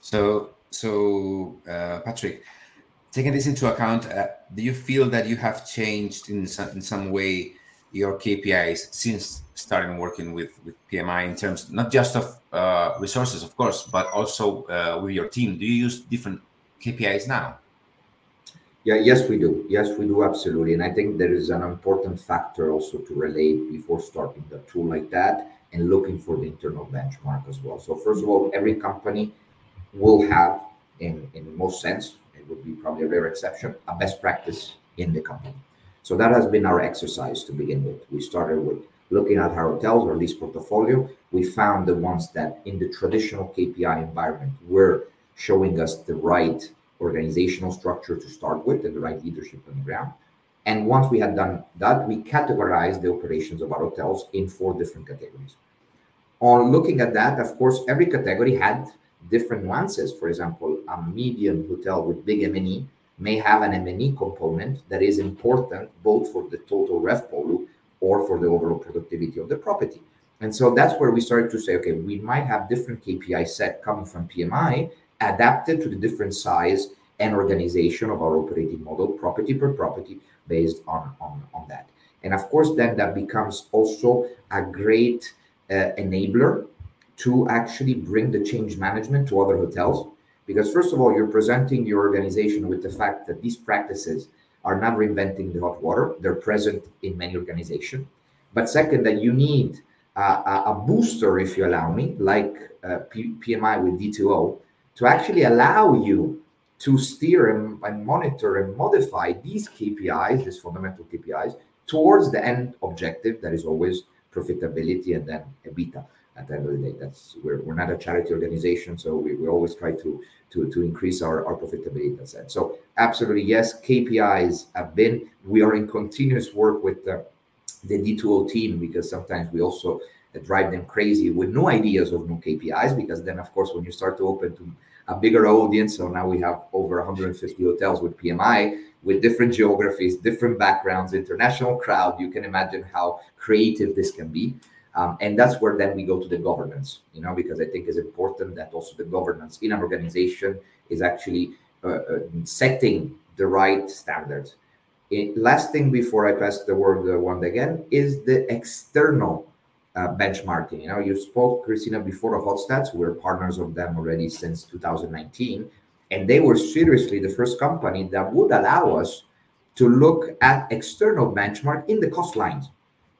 so 0.00 0.50
so 0.70 1.56
uh, 1.68 2.00
patrick 2.00 2.44
taking 3.12 3.32
this 3.32 3.46
into 3.46 3.72
account, 3.72 4.06
uh, 4.06 4.28
do 4.54 4.62
you 4.62 4.72
feel 4.72 5.08
that 5.10 5.26
you 5.26 5.36
have 5.36 5.68
changed 5.68 6.30
in 6.30 6.46
some, 6.46 6.68
in 6.70 6.82
some 6.82 7.10
way 7.10 7.52
your 7.92 8.18
KPIs 8.18 8.94
since 8.94 9.42
starting 9.54 9.98
working 9.98 10.32
with, 10.32 10.52
with 10.64 10.74
PMI 10.90 11.28
in 11.28 11.34
terms 11.34 11.70
not 11.70 11.90
just 11.90 12.14
of 12.14 12.38
uh, 12.52 12.94
resources, 13.00 13.42
of 13.42 13.56
course, 13.56 13.82
but 13.82 14.06
also 14.12 14.64
uh, 14.64 15.00
with 15.02 15.12
your 15.12 15.28
team? 15.28 15.58
Do 15.58 15.66
you 15.66 15.74
use 15.74 16.00
different 16.02 16.40
KPIs 16.80 17.26
now? 17.26 17.58
Yeah, 18.84 18.94
yes, 18.94 19.28
we 19.28 19.38
do. 19.38 19.66
Yes, 19.68 19.98
we 19.98 20.06
do 20.06 20.24
absolutely. 20.24 20.72
And 20.74 20.82
I 20.82 20.90
think 20.90 21.18
there 21.18 21.34
is 21.34 21.50
an 21.50 21.62
important 21.62 22.18
factor 22.18 22.70
also 22.70 22.98
to 22.98 23.14
relate 23.14 23.70
before 23.70 24.00
starting 24.00 24.44
the 24.48 24.58
tool 24.60 24.86
like 24.86 25.10
that 25.10 25.50
and 25.72 25.90
looking 25.90 26.18
for 26.18 26.36
the 26.36 26.44
internal 26.44 26.86
benchmark 26.86 27.46
as 27.48 27.58
well. 27.60 27.78
So 27.78 27.94
first 27.96 28.22
of 28.22 28.28
all, 28.28 28.50
every 28.54 28.74
company 28.76 29.34
will 29.92 30.22
have, 30.28 30.60
in 31.00 31.28
in 31.34 31.56
most 31.56 31.80
sense, 31.80 32.16
it 32.34 32.48
would 32.48 32.64
be 32.64 32.72
probably 32.72 33.04
a 33.04 33.08
rare 33.08 33.26
exception, 33.26 33.74
a 33.88 33.94
best 33.94 34.20
practice 34.20 34.74
in 34.96 35.12
the 35.12 35.20
company. 35.20 35.54
So 36.02 36.16
that 36.16 36.32
has 36.32 36.46
been 36.46 36.66
our 36.66 36.80
exercise 36.80 37.44
to 37.44 37.52
begin 37.52 37.84
with. 37.84 38.06
We 38.10 38.20
started 38.20 38.60
with 38.60 38.78
looking 39.10 39.38
at 39.38 39.50
our 39.52 39.72
hotels 39.72 40.04
or 40.04 40.16
lease 40.16 40.34
portfolio. 40.34 41.08
We 41.32 41.44
found 41.44 41.86
the 41.86 41.94
ones 41.94 42.30
that 42.32 42.60
in 42.64 42.78
the 42.78 42.88
traditional 42.88 43.52
KPI 43.56 44.02
environment 44.02 44.52
were 44.66 45.08
showing 45.34 45.80
us 45.80 45.96
the 45.96 46.14
right 46.14 46.70
organizational 47.00 47.72
structure 47.72 48.16
to 48.16 48.28
start 48.28 48.66
with 48.66 48.84
and 48.84 48.94
the 48.94 49.00
right 49.00 49.22
leadership 49.24 49.60
on 49.68 49.78
the 49.78 49.84
ground. 49.84 50.12
And 50.66 50.86
once 50.86 51.10
we 51.10 51.18
had 51.18 51.34
done 51.34 51.64
that, 51.76 52.06
we 52.06 52.18
categorized 52.18 53.00
the 53.00 53.12
operations 53.12 53.62
of 53.62 53.72
our 53.72 53.80
hotels 53.80 54.28
in 54.32 54.48
four 54.48 54.74
different 54.78 55.08
categories. 55.08 55.56
On 56.40 56.70
looking 56.70 57.00
at 57.00 57.14
that, 57.14 57.40
of 57.40 57.56
course, 57.56 57.80
every 57.88 58.06
category 58.06 58.54
had 58.54 58.86
different 59.30 59.64
nuances. 59.64 60.12
For 60.12 60.28
example, 60.28 60.80
a 60.88 61.02
medium 61.02 61.68
hotel 61.68 62.04
with 62.04 62.24
big 62.24 62.42
M&E 62.44 62.86
may 63.18 63.36
have 63.36 63.62
an 63.62 63.74
M&E 63.74 64.14
component 64.16 64.88
that 64.88 65.02
is 65.02 65.18
important 65.18 65.90
both 66.02 66.32
for 66.32 66.48
the 66.48 66.58
total 66.58 67.00
RevPOR 67.00 67.66
or 68.00 68.26
for 68.26 68.38
the 68.38 68.46
overall 68.46 68.78
productivity 68.78 69.38
of 69.40 69.48
the 69.48 69.56
property. 69.56 70.00
And 70.40 70.54
so 70.54 70.74
that's 70.74 70.98
where 70.98 71.10
we 71.10 71.20
started 71.20 71.50
to 71.50 71.60
say, 71.60 71.76
okay, 71.76 71.92
we 71.92 72.18
might 72.18 72.46
have 72.46 72.68
different 72.68 73.04
KPI 73.04 73.46
set 73.46 73.82
coming 73.82 74.06
from 74.06 74.26
PMI 74.28 74.90
adapted 75.20 75.82
to 75.82 75.88
the 75.88 75.96
different 75.96 76.34
size 76.34 76.88
and 77.18 77.34
organization 77.34 78.08
of 78.08 78.22
our 78.22 78.38
operating 78.38 78.82
model, 78.82 79.08
property 79.08 79.52
per 79.52 79.72
property, 79.74 80.18
based 80.48 80.82
on, 80.88 81.14
on, 81.20 81.42
on 81.52 81.66
that. 81.68 81.90
And 82.22 82.32
of 82.32 82.48
course, 82.48 82.70
then 82.74 82.96
that 82.96 83.14
becomes 83.14 83.68
also 83.72 84.28
a 84.50 84.62
great 84.62 85.34
uh, 85.70 85.92
enabler 85.98 86.66
to 87.20 87.46
actually 87.48 87.94
bring 87.94 88.30
the 88.30 88.42
change 88.42 88.78
management 88.78 89.28
to 89.28 89.40
other 89.40 89.56
hotels. 89.58 90.08
Because, 90.46 90.72
first 90.72 90.92
of 90.92 91.00
all, 91.00 91.14
you're 91.14 91.26
presenting 91.26 91.86
your 91.86 92.00
organization 92.00 92.66
with 92.66 92.82
the 92.82 92.90
fact 92.90 93.26
that 93.26 93.42
these 93.42 93.56
practices 93.56 94.28
are 94.64 94.80
not 94.80 94.96
reinventing 94.96 95.52
the 95.52 95.60
hot 95.60 95.82
water, 95.82 96.14
they're 96.20 96.34
present 96.34 96.82
in 97.02 97.16
many 97.16 97.36
organizations. 97.36 98.06
But 98.52 98.68
second, 98.68 99.04
that 99.04 99.22
you 99.22 99.32
need 99.32 99.80
a, 100.16 100.74
booster, 100.74 101.38
if 101.38 101.56
you 101.56 101.66
allow 101.66 101.92
me, 101.92 102.16
like 102.18 102.56
uh, 102.82 102.98
P- 103.10 103.34
PMI 103.46 103.82
with 103.82 104.00
D2O, 104.00 104.58
to 104.96 105.06
actually 105.06 105.44
allow 105.44 105.94
you 105.94 106.42
to 106.80 106.98
steer 106.98 107.54
and, 107.54 107.82
and, 107.84 108.04
monitor 108.04 108.62
and 108.62 108.76
modify 108.76 109.32
these 109.32 109.68
KPIs, 109.68 110.44
these 110.44 110.58
fundamental 110.58 111.04
KPIs, 111.04 111.56
towards 111.86 112.30
the 112.32 112.44
end 112.44 112.74
objective 112.82 113.40
that 113.40 113.52
is 113.52 113.64
always 113.64 114.02
profitability 114.34 115.14
and 115.14 115.26
then 115.26 115.44
EBITDA 115.66 116.04
at 116.40 116.48
the 116.48 116.54
end 116.54 116.66
of 116.66 116.72
the 116.72 116.90
day. 116.90 116.96
That's 116.98 117.36
we're, 117.42 117.60
we're 117.62 117.74
not 117.74 117.90
a 117.90 117.96
charity 117.96 118.32
organization, 118.32 118.98
so 118.98 119.16
we, 119.16 119.34
we 119.34 119.48
always 119.48 119.74
try 119.74 119.92
to 119.92 120.22
to, 120.52 120.70
to 120.72 120.82
increase 120.82 121.22
our, 121.22 121.46
our 121.46 121.54
profitability. 121.54 122.16
That's 122.16 122.34
it. 122.34 122.50
So 122.50 122.78
absolutely 122.96 123.42
yes, 123.42 123.80
KPIs 123.82 124.66
have 124.74 124.94
been. 124.96 125.28
We 125.44 125.62
are 125.62 125.74
in 125.74 125.86
continuous 125.86 126.52
work 126.54 126.82
with 126.82 127.04
the, 127.04 127.24
the 127.84 127.98
D2O 127.98 128.50
team 128.50 128.78
because 128.78 129.08
sometimes 129.08 129.52
we 129.52 129.60
also 129.60 130.00
drive 130.44 130.72
them 130.72 130.86
crazy 130.86 131.30
with 131.30 131.50
no 131.50 131.68
ideas 131.68 132.12
of 132.12 132.28
new 132.28 132.40
KPIs 132.40 132.96
because 132.96 133.22
then 133.22 133.38
of 133.38 133.52
course 133.52 133.70
when 133.74 133.84
you 133.84 133.92
start 133.92 134.18
to 134.18 134.26
open 134.26 134.56
to 134.56 134.72
a 135.08 135.16
bigger 135.16 135.46
audience, 135.48 135.96
so 135.96 136.08
now 136.08 136.26
we 136.26 136.40
have 136.40 136.62
over 136.72 136.98
150 136.98 137.62
hotels 137.64 138.00
with 138.00 138.16
PMI 138.16 138.84
with 139.02 139.22
different 139.22 139.54
geographies, 139.54 140.16
different 140.16 140.58
backgrounds, 140.58 141.14
international 141.14 141.76
crowd. 141.76 142.20
You 142.20 142.30
can 142.30 142.44
imagine 142.44 142.84
how 142.92 143.20
creative 143.36 143.96
this 143.96 144.10
can 144.10 144.28
be. 144.28 144.54
Um, 144.94 145.16
and 145.20 145.38
that's 145.38 145.60
where 145.60 145.76
then 145.76 145.94
we 145.94 146.02
go 146.02 146.20
to 146.20 146.28
the 146.28 146.36
governance, 146.36 147.00
you 147.14 147.22
know, 147.22 147.34
because 147.34 147.60
I 147.60 147.66
think 147.66 147.86
it's 147.86 147.96
important 147.96 148.56
that 148.56 148.72
also 148.72 148.96
the 148.96 149.04
governance 149.04 149.58
in 149.62 149.72
an 149.72 149.80
organization 149.80 150.58
is 150.88 151.00
actually 151.00 151.52
uh, 151.84 151.88
uh, 151.88 152.18
setting 152.44 153.14
the 153.36 153.46
right 153.46 153.88
standards. 153.88 154.56
It, 155.10 155.36
last 155.36 155.72
thing 155.72 155.90
before 155.90 156.28
I 156.28 156.38
pass 156.38 156.64
the 156.64 156.74
word 156.74 157.08
uh, 157.08 157.18
one 157.18 157.44
again 157.44 157.84
is 157.90 158.22
the 158.24 158.52
external 158.52 159.50
uh, 159.96 160.08
benchmarking. 160.08 160.82
You 160.82 160.88
know, 160.88 160.98
you 160.98 161.20
spoke, 161.20 161.64
Cristina, 161.64 162.00
before 162.00 162.34
of 162.34 162.44
Hotstats. 162.44 162.94
We're 162.94 163.14
partners 163.14 163.58
of 163.58 163.74
them 163.74 163.96
already 163.96 164.28
since 164.28 164.64
2019. 164.64 165.70
And 166.10 166.28
they 166.28 166.40
were 166.40 166.56
seriously 166.56 167.20
the 167.20 167.28
first 167.28 167.58
company 167.58 168.08
that 168.08 168.32
would 168.32 168.50
allow 168.50 168.96
us 168.96 169.24
to 169.76 169.88
look 169.88 170.36
at 170.42 170.70
external 170.70 171.32
benchmark 171.32 171.88
in 171.88 172.00
the 172.00 172.10
cost 172.10 172.36
lines. 172.36 172.70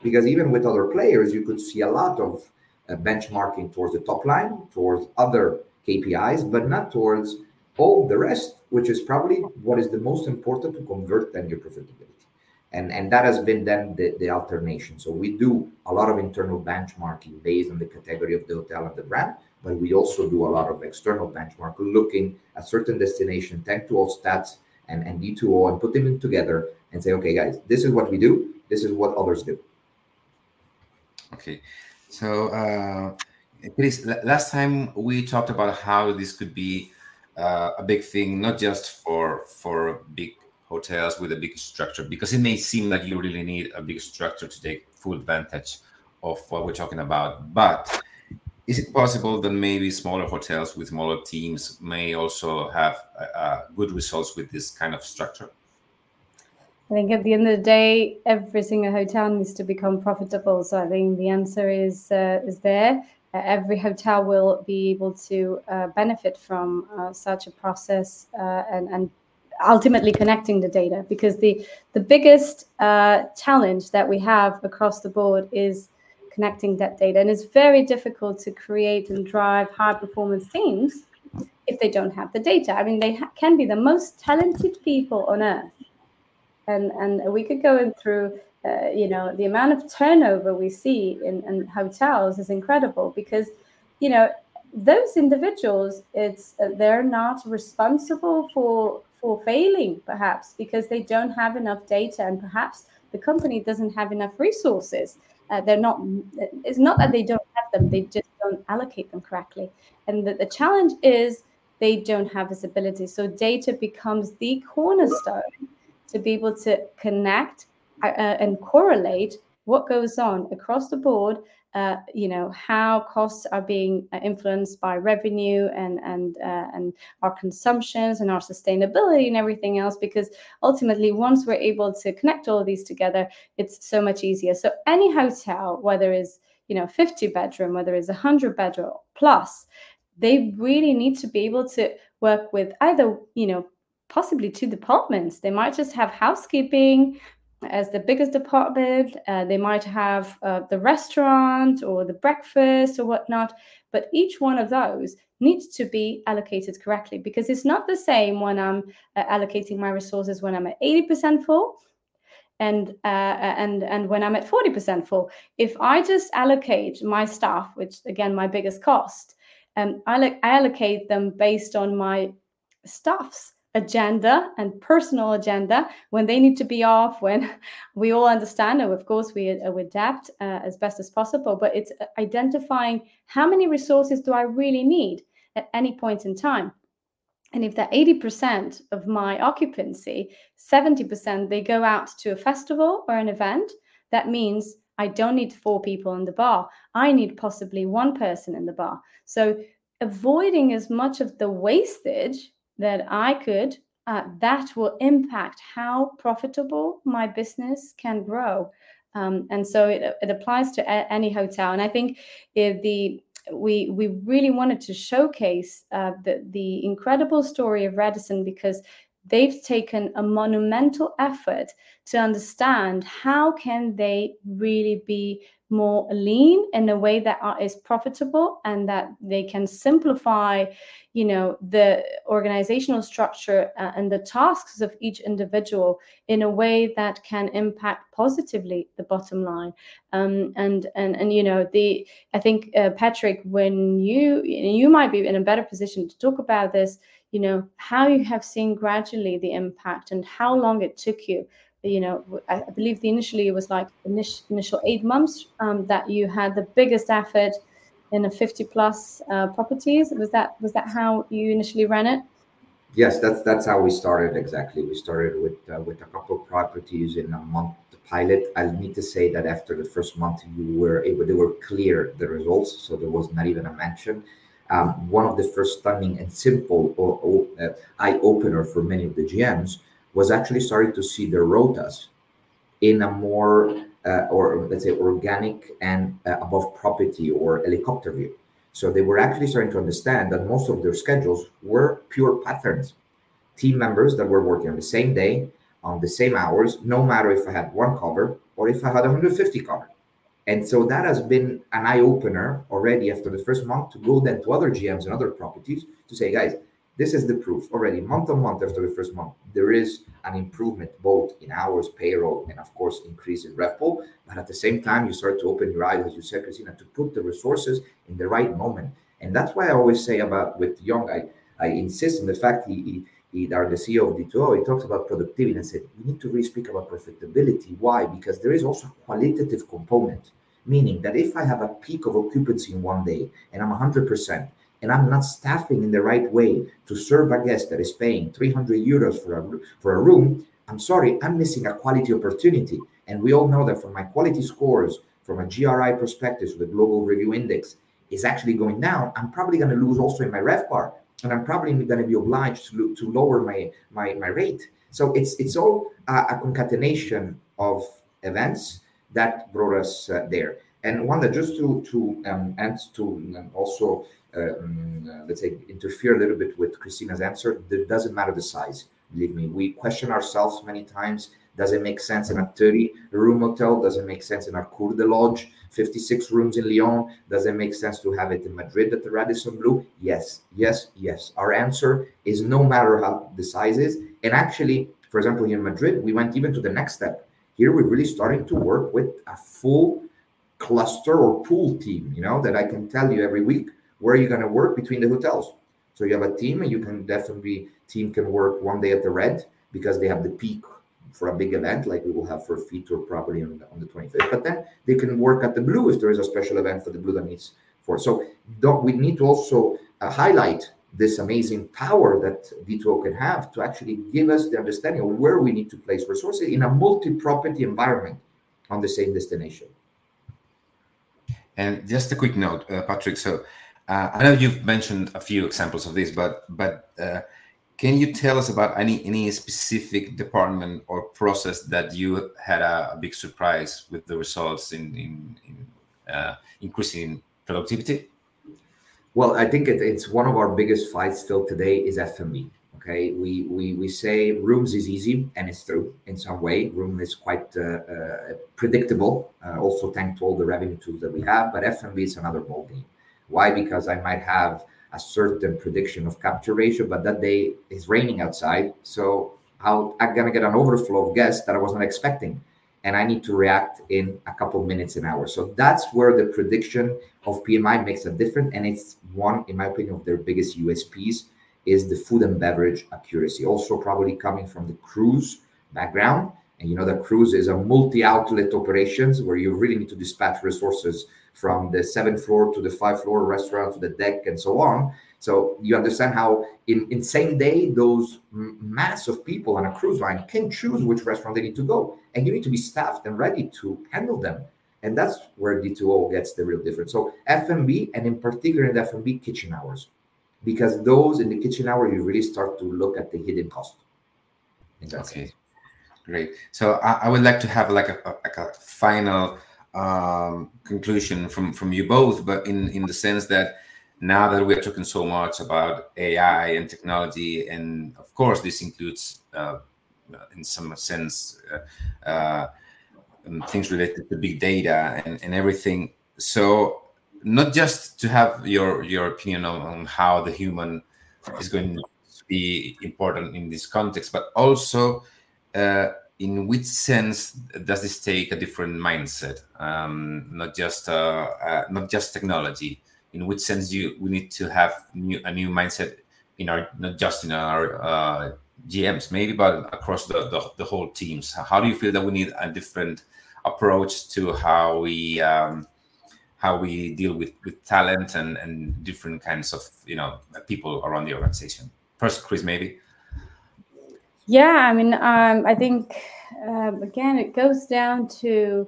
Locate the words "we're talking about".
46.64-47.53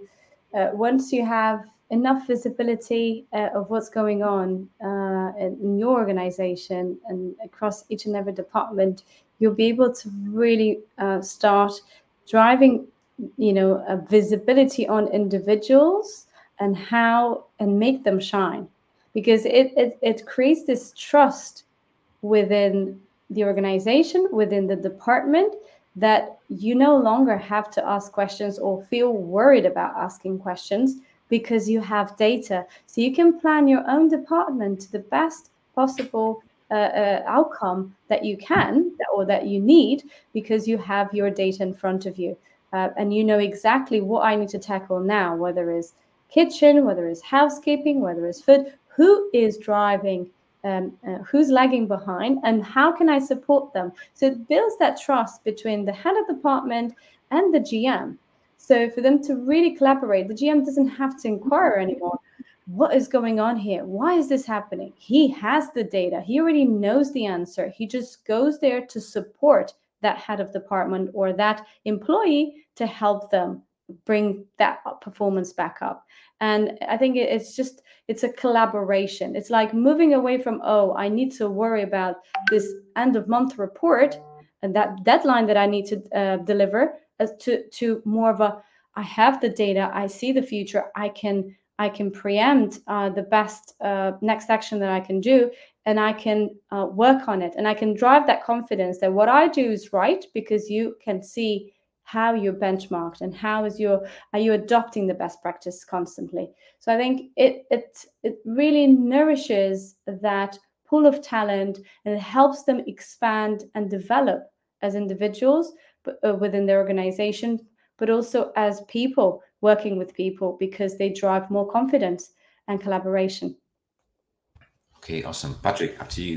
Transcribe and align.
uh, 0.54 0.70
once 0.72 1.12
you 1.12 1.24
have 1.24 1.64
enough 1.90 2.26
visibility 2.26 3.26
uh, 3.32 3.48
of 3.54 3.70
what's 3.70 3.88
going 3.88 4.22
on 4.22 4.68
uh, 4.84 5.32
in 5.38 5.78
your 5.78 5.98
organization 5.98 6.98
and 7.08 7.34
across 7.44 7.84
each 7.90 8.06
and 8.06 8.16
every 8.16 8.32
department 8.32 9.04
you'll 9.38 9.54
be 9.54 9.66
able 9.66 9.92
to 9.94 10.10
really 10.28 10.80
uh, 10.98 11.20
start 11.22 11.72
driving 12.28 12.86
you 13.36 13.52
know 13.52 13.84
a 13.88 13.96
visibility 13.96 14.88
on 14.88 15.06
individuals 15.08 16.21
and 16.62 16.76
how 16.76 17.44
and 17.58 17.78
make 17.78 18.04
them 18.04 18.20
shine. 18.20 18.68
Because 19.12 19.44
it, 19.44 19.72
it, 19.76 19.98
it 20.00 20.26
creates 20.26 20.64
this 20.64 20.92
trust 20.96 21.64
within 22.22 22.98
the 23.32 23.44
organization 23.44 24.28
within 24.30 24.66
the 24.66 24.76
department 24.76 25.54
that 25.96 26.38
you 26.48 26.74
no 26.74 26.96
longer 26.96 27.36
have 27.36 27.70
to 27.70 27.86
ask 27.86 28.12
questions 28.12 28.58
or 28.58 28.82
feel 28.84 29.12
worried 29.12 29.66
about 29.66 29.94
asking 29.96 30.38
questions 30.38 30.96
because 31.28 31.68
you 31.68 31.80
have 31.80 32.16
data. 32.16 32.64
So 32.86 33.00
you 33.00 33.14
can 33.14 33.40
plan 33.40 33.68
your 33.68 33.88
own 33.88 34.08
department 34.08 34.80
to 34.82 34.92
the 34.92 35.00
best 35.00 35.50
possible 35.74 36.42
uh, 36.70 36.74
uh, 36.74 37.22
outcome 37.26 37.94
that 38.08 38.24
you 38.24 38.36
can 38.38 38.92
or 39.14 39.26
that 39.26 39.46
you 39.46 39.60
need 39.60 40.04
because 40.32 40.66
you 40.66 40.78
have 40.78 41.12
your 41.12 41.30
data 41.30 41.62
in 41.62 41.74
front 41.74 42.06
of 42.06 42.18
you. 42.18 42.36
Uh, 42.72 42.88
and 42.96 43.12
you 43.12 43.22
know 43.22 43.38
exactly 43.38 44.00
what 44.00 44.24
i 44.24 44.34
need 44.34 44.48
to 44.48 44.58
tackle 44.58 44.98
now 44.98 45.36
whether 45.36 45.70
it's 45.70 45.92
kitchen, 46.32 46.84
whether 46.84 47.08
it's 47.08 47.22
housekeeping, 47.22 48.00
whether 48.00 48.26
it's 48.26 48.40
food, 48.40 48.72
who 48.88 49.30
is 49.32 49.58
driving, 49.58 50.28
um, 50.64 50.96
uh, 51.06 51.18
who's 51.18 51.50
lagging 51.50 51.86
behind, 51.86 52.38
and 52.44 52.64
how 52.64 52.92
can 52.92 53.08
I 53.08 53.18
support 53.18 53.72
them? 53.72 53.92
So 54.14 54.26
it 54.26 54.48
builds 54.48 54.76
that 54.78 55.00
trust 55.00 55.44
between 55.44 55.84
the 55.84 55.92
head 55.92 56.16
of 56.16 56.26
department 56.26 56.94
and 57.30 57.52
the 57.52 57.60
GM. 57.60 58.16
So 58.56 58.88
for 58.90 59.00
them 59.00 59.22
to 59.24 59.36
really 59.36 59.74
collaborate, 59.74 60.28
the 60.28 60.34
GM 60.34 60.64
doesn't 60.64 60.88
have 60.88 61.20
to 61.22 61.28
inquire 61.28 61.72
anymore. 61.72 62.18
What 62.66 62.94
is 62.94 63.08
going 63.08 63.40
on 63.40 63.56
here? 63.56 63.84
Why 63.84 64.14
is 64.14 64.28
this 64.28 64.46
happening? 64.46 64.92
He 64.96 65.28
has 65.32 65.72
the 65.72 65.82
data. 65.82 66.20
He 66.20 66.40
already 66.40 66.64
knows 66.64 67.12
the 67.12 67.26
answer. 67.26 67.68
He 67.68 67.86
just 67.86 68.24
goes 68.24 68.60
there 68.60 68.86
to 68.86 69.00
support 69.00 69.74
that 70.00 70.18
head 70.18 70.40
of 70.40 70.52
department 70.52 71.10
or 71.12 71.32
that 71.32 71.66
employee 71.84 72.64
to 72.76 72.86
help 72.86 73.30
them 73.30 73.62
bring 74.04 74.44
that 74.58 74.78
performance 75.00 75.52
back 75.52 75.78
up. 75.80 76.04
And 76.40 76.78
i 76.88 76.96
think 76.96 77.16
it's 77.16 77.54
just 77.54 77.82
it's 78.08 78.24
a 78.24 78.32
collaboration. 78.32 79.36
It's 79.36 79.50
like 79.50 79.72
moving 79.72 80.14
away 80.14 80.40
from 80.42 80.60
oh 80.64 80.94
i 80.96 81.08
need 81.08 81.32
to 81.32 81.48
worry 81.48 81.82
about 81.82 82.16
this 82.50 82.66
end 82.96 83.16
of 83.16 83.28
month 83.28 83.58
report 83.58 84.18
and 84.62 84.74
that 84.74 85.04
deadline 85.04 85.46
that 85.46 85.56
i 85.56 85.66
need 85.66 85.86
to 85.86 86.02
uh, 86.14 86.36
deliver 86.38 86.94
as 87.18 87.32
to 87.40 87.68
to 87.68 88.02
more 88.04 88.30
of 88.30 88.40
a 88.40 88.62
i 88.96 89.02
have 89.02 89.40
the 89.40 89.48
data 89.48 89.90
i 89.92 90.06
see 90.06 90.32
the 90.32 90.42
future 90.42 90.84
i 90.96 91.08
can 91.08 91.54
i 91.78 91.88
can 91.88 92.10
preempt 92.10 92.80
uh, 92.86 93.08
the 93.08 93.22
best 93.22 93.74
uh, 93.80 94.12
next 94.20 94.50
action 94.50 94.78
that 94.78 94.90
i 94.90 95.00
can 95.00 95.20
do 95.20 95.50
and 95.86 95.98
i 95.98 96.12
can 96.12 96.50
uh, 96.70 96.86
work 96.86 97.28
on 97.28 97.42
it. 97.42 97.54
And 97.56 97.66
i 97.66 97.74
can 97.74 97.94
drive 97.94 98.26
that 98.26 98.44
confidence 98.44 98.98
that 98.98 99.12
what 99.12 99.28
i 99.28 99.48
do 99.48 99.70
is 99.70 99.92
right 99.92 100.24
because 100.34 100.70
you 100.70 100.96
can 101.04 101.22
see 101.22 101.72
how 102.12 102.34
you're 102.34 102.52
benchmarked 102.52 103.22
and 103.22 103.34
how 103.34 103.64
is 103.64 103.80
your 103.80 104.06
are 104.34 104.38
you 104.38 104.52
adopting 104.52 105.06
the 105.06 105.20
best 105.22 105.40
practice 105.40 105.82
constantly? 105.82 106.46
So 106.78 106.92
i 106.94 106.98
think 106.98 107.30
it 107.36 107.64
it 107.70 108.04
it 108.22 108.36
really 108.44 108.86
nourishes 108.86 109.96
that 110.06 110.58
pool 110.86 111.06
of 111.06 111.22
talent 111.22 111.78
and 112.04 112.14
it 112.14 112.20
helps 112.38 112.64
them 112.64 112.82
expand 112.86 113.64
and 113.74 113.88
develop 113.88 114.40
as 114.82 114.94
individuals 114.94 115.72
but, 116.04 116.18
uh, 116.26 116.34
within 116.34 116.66
their 116.66 116.80
organization 116.84 117.58
but 117.98 118.10
also 118.10 118.52
as 118.56 118.82
people 118.98 119.42
working 119.62 119.96
with 119.96 120.20
people 120.22 120.56
because 120.60 120.98
they 120.98 121.10
drive 121.22 121.50
more 121.50 121.68
confidence 121.78 122.32
and 122.68 122.80
collaboration. 122.80 123.56
Okay 124.98 125.22
awesome. 125.22 125.54
Patrick 125.62 125.98
up 126.00 126.10
to 126.10 126.22
you. 126.22 126.36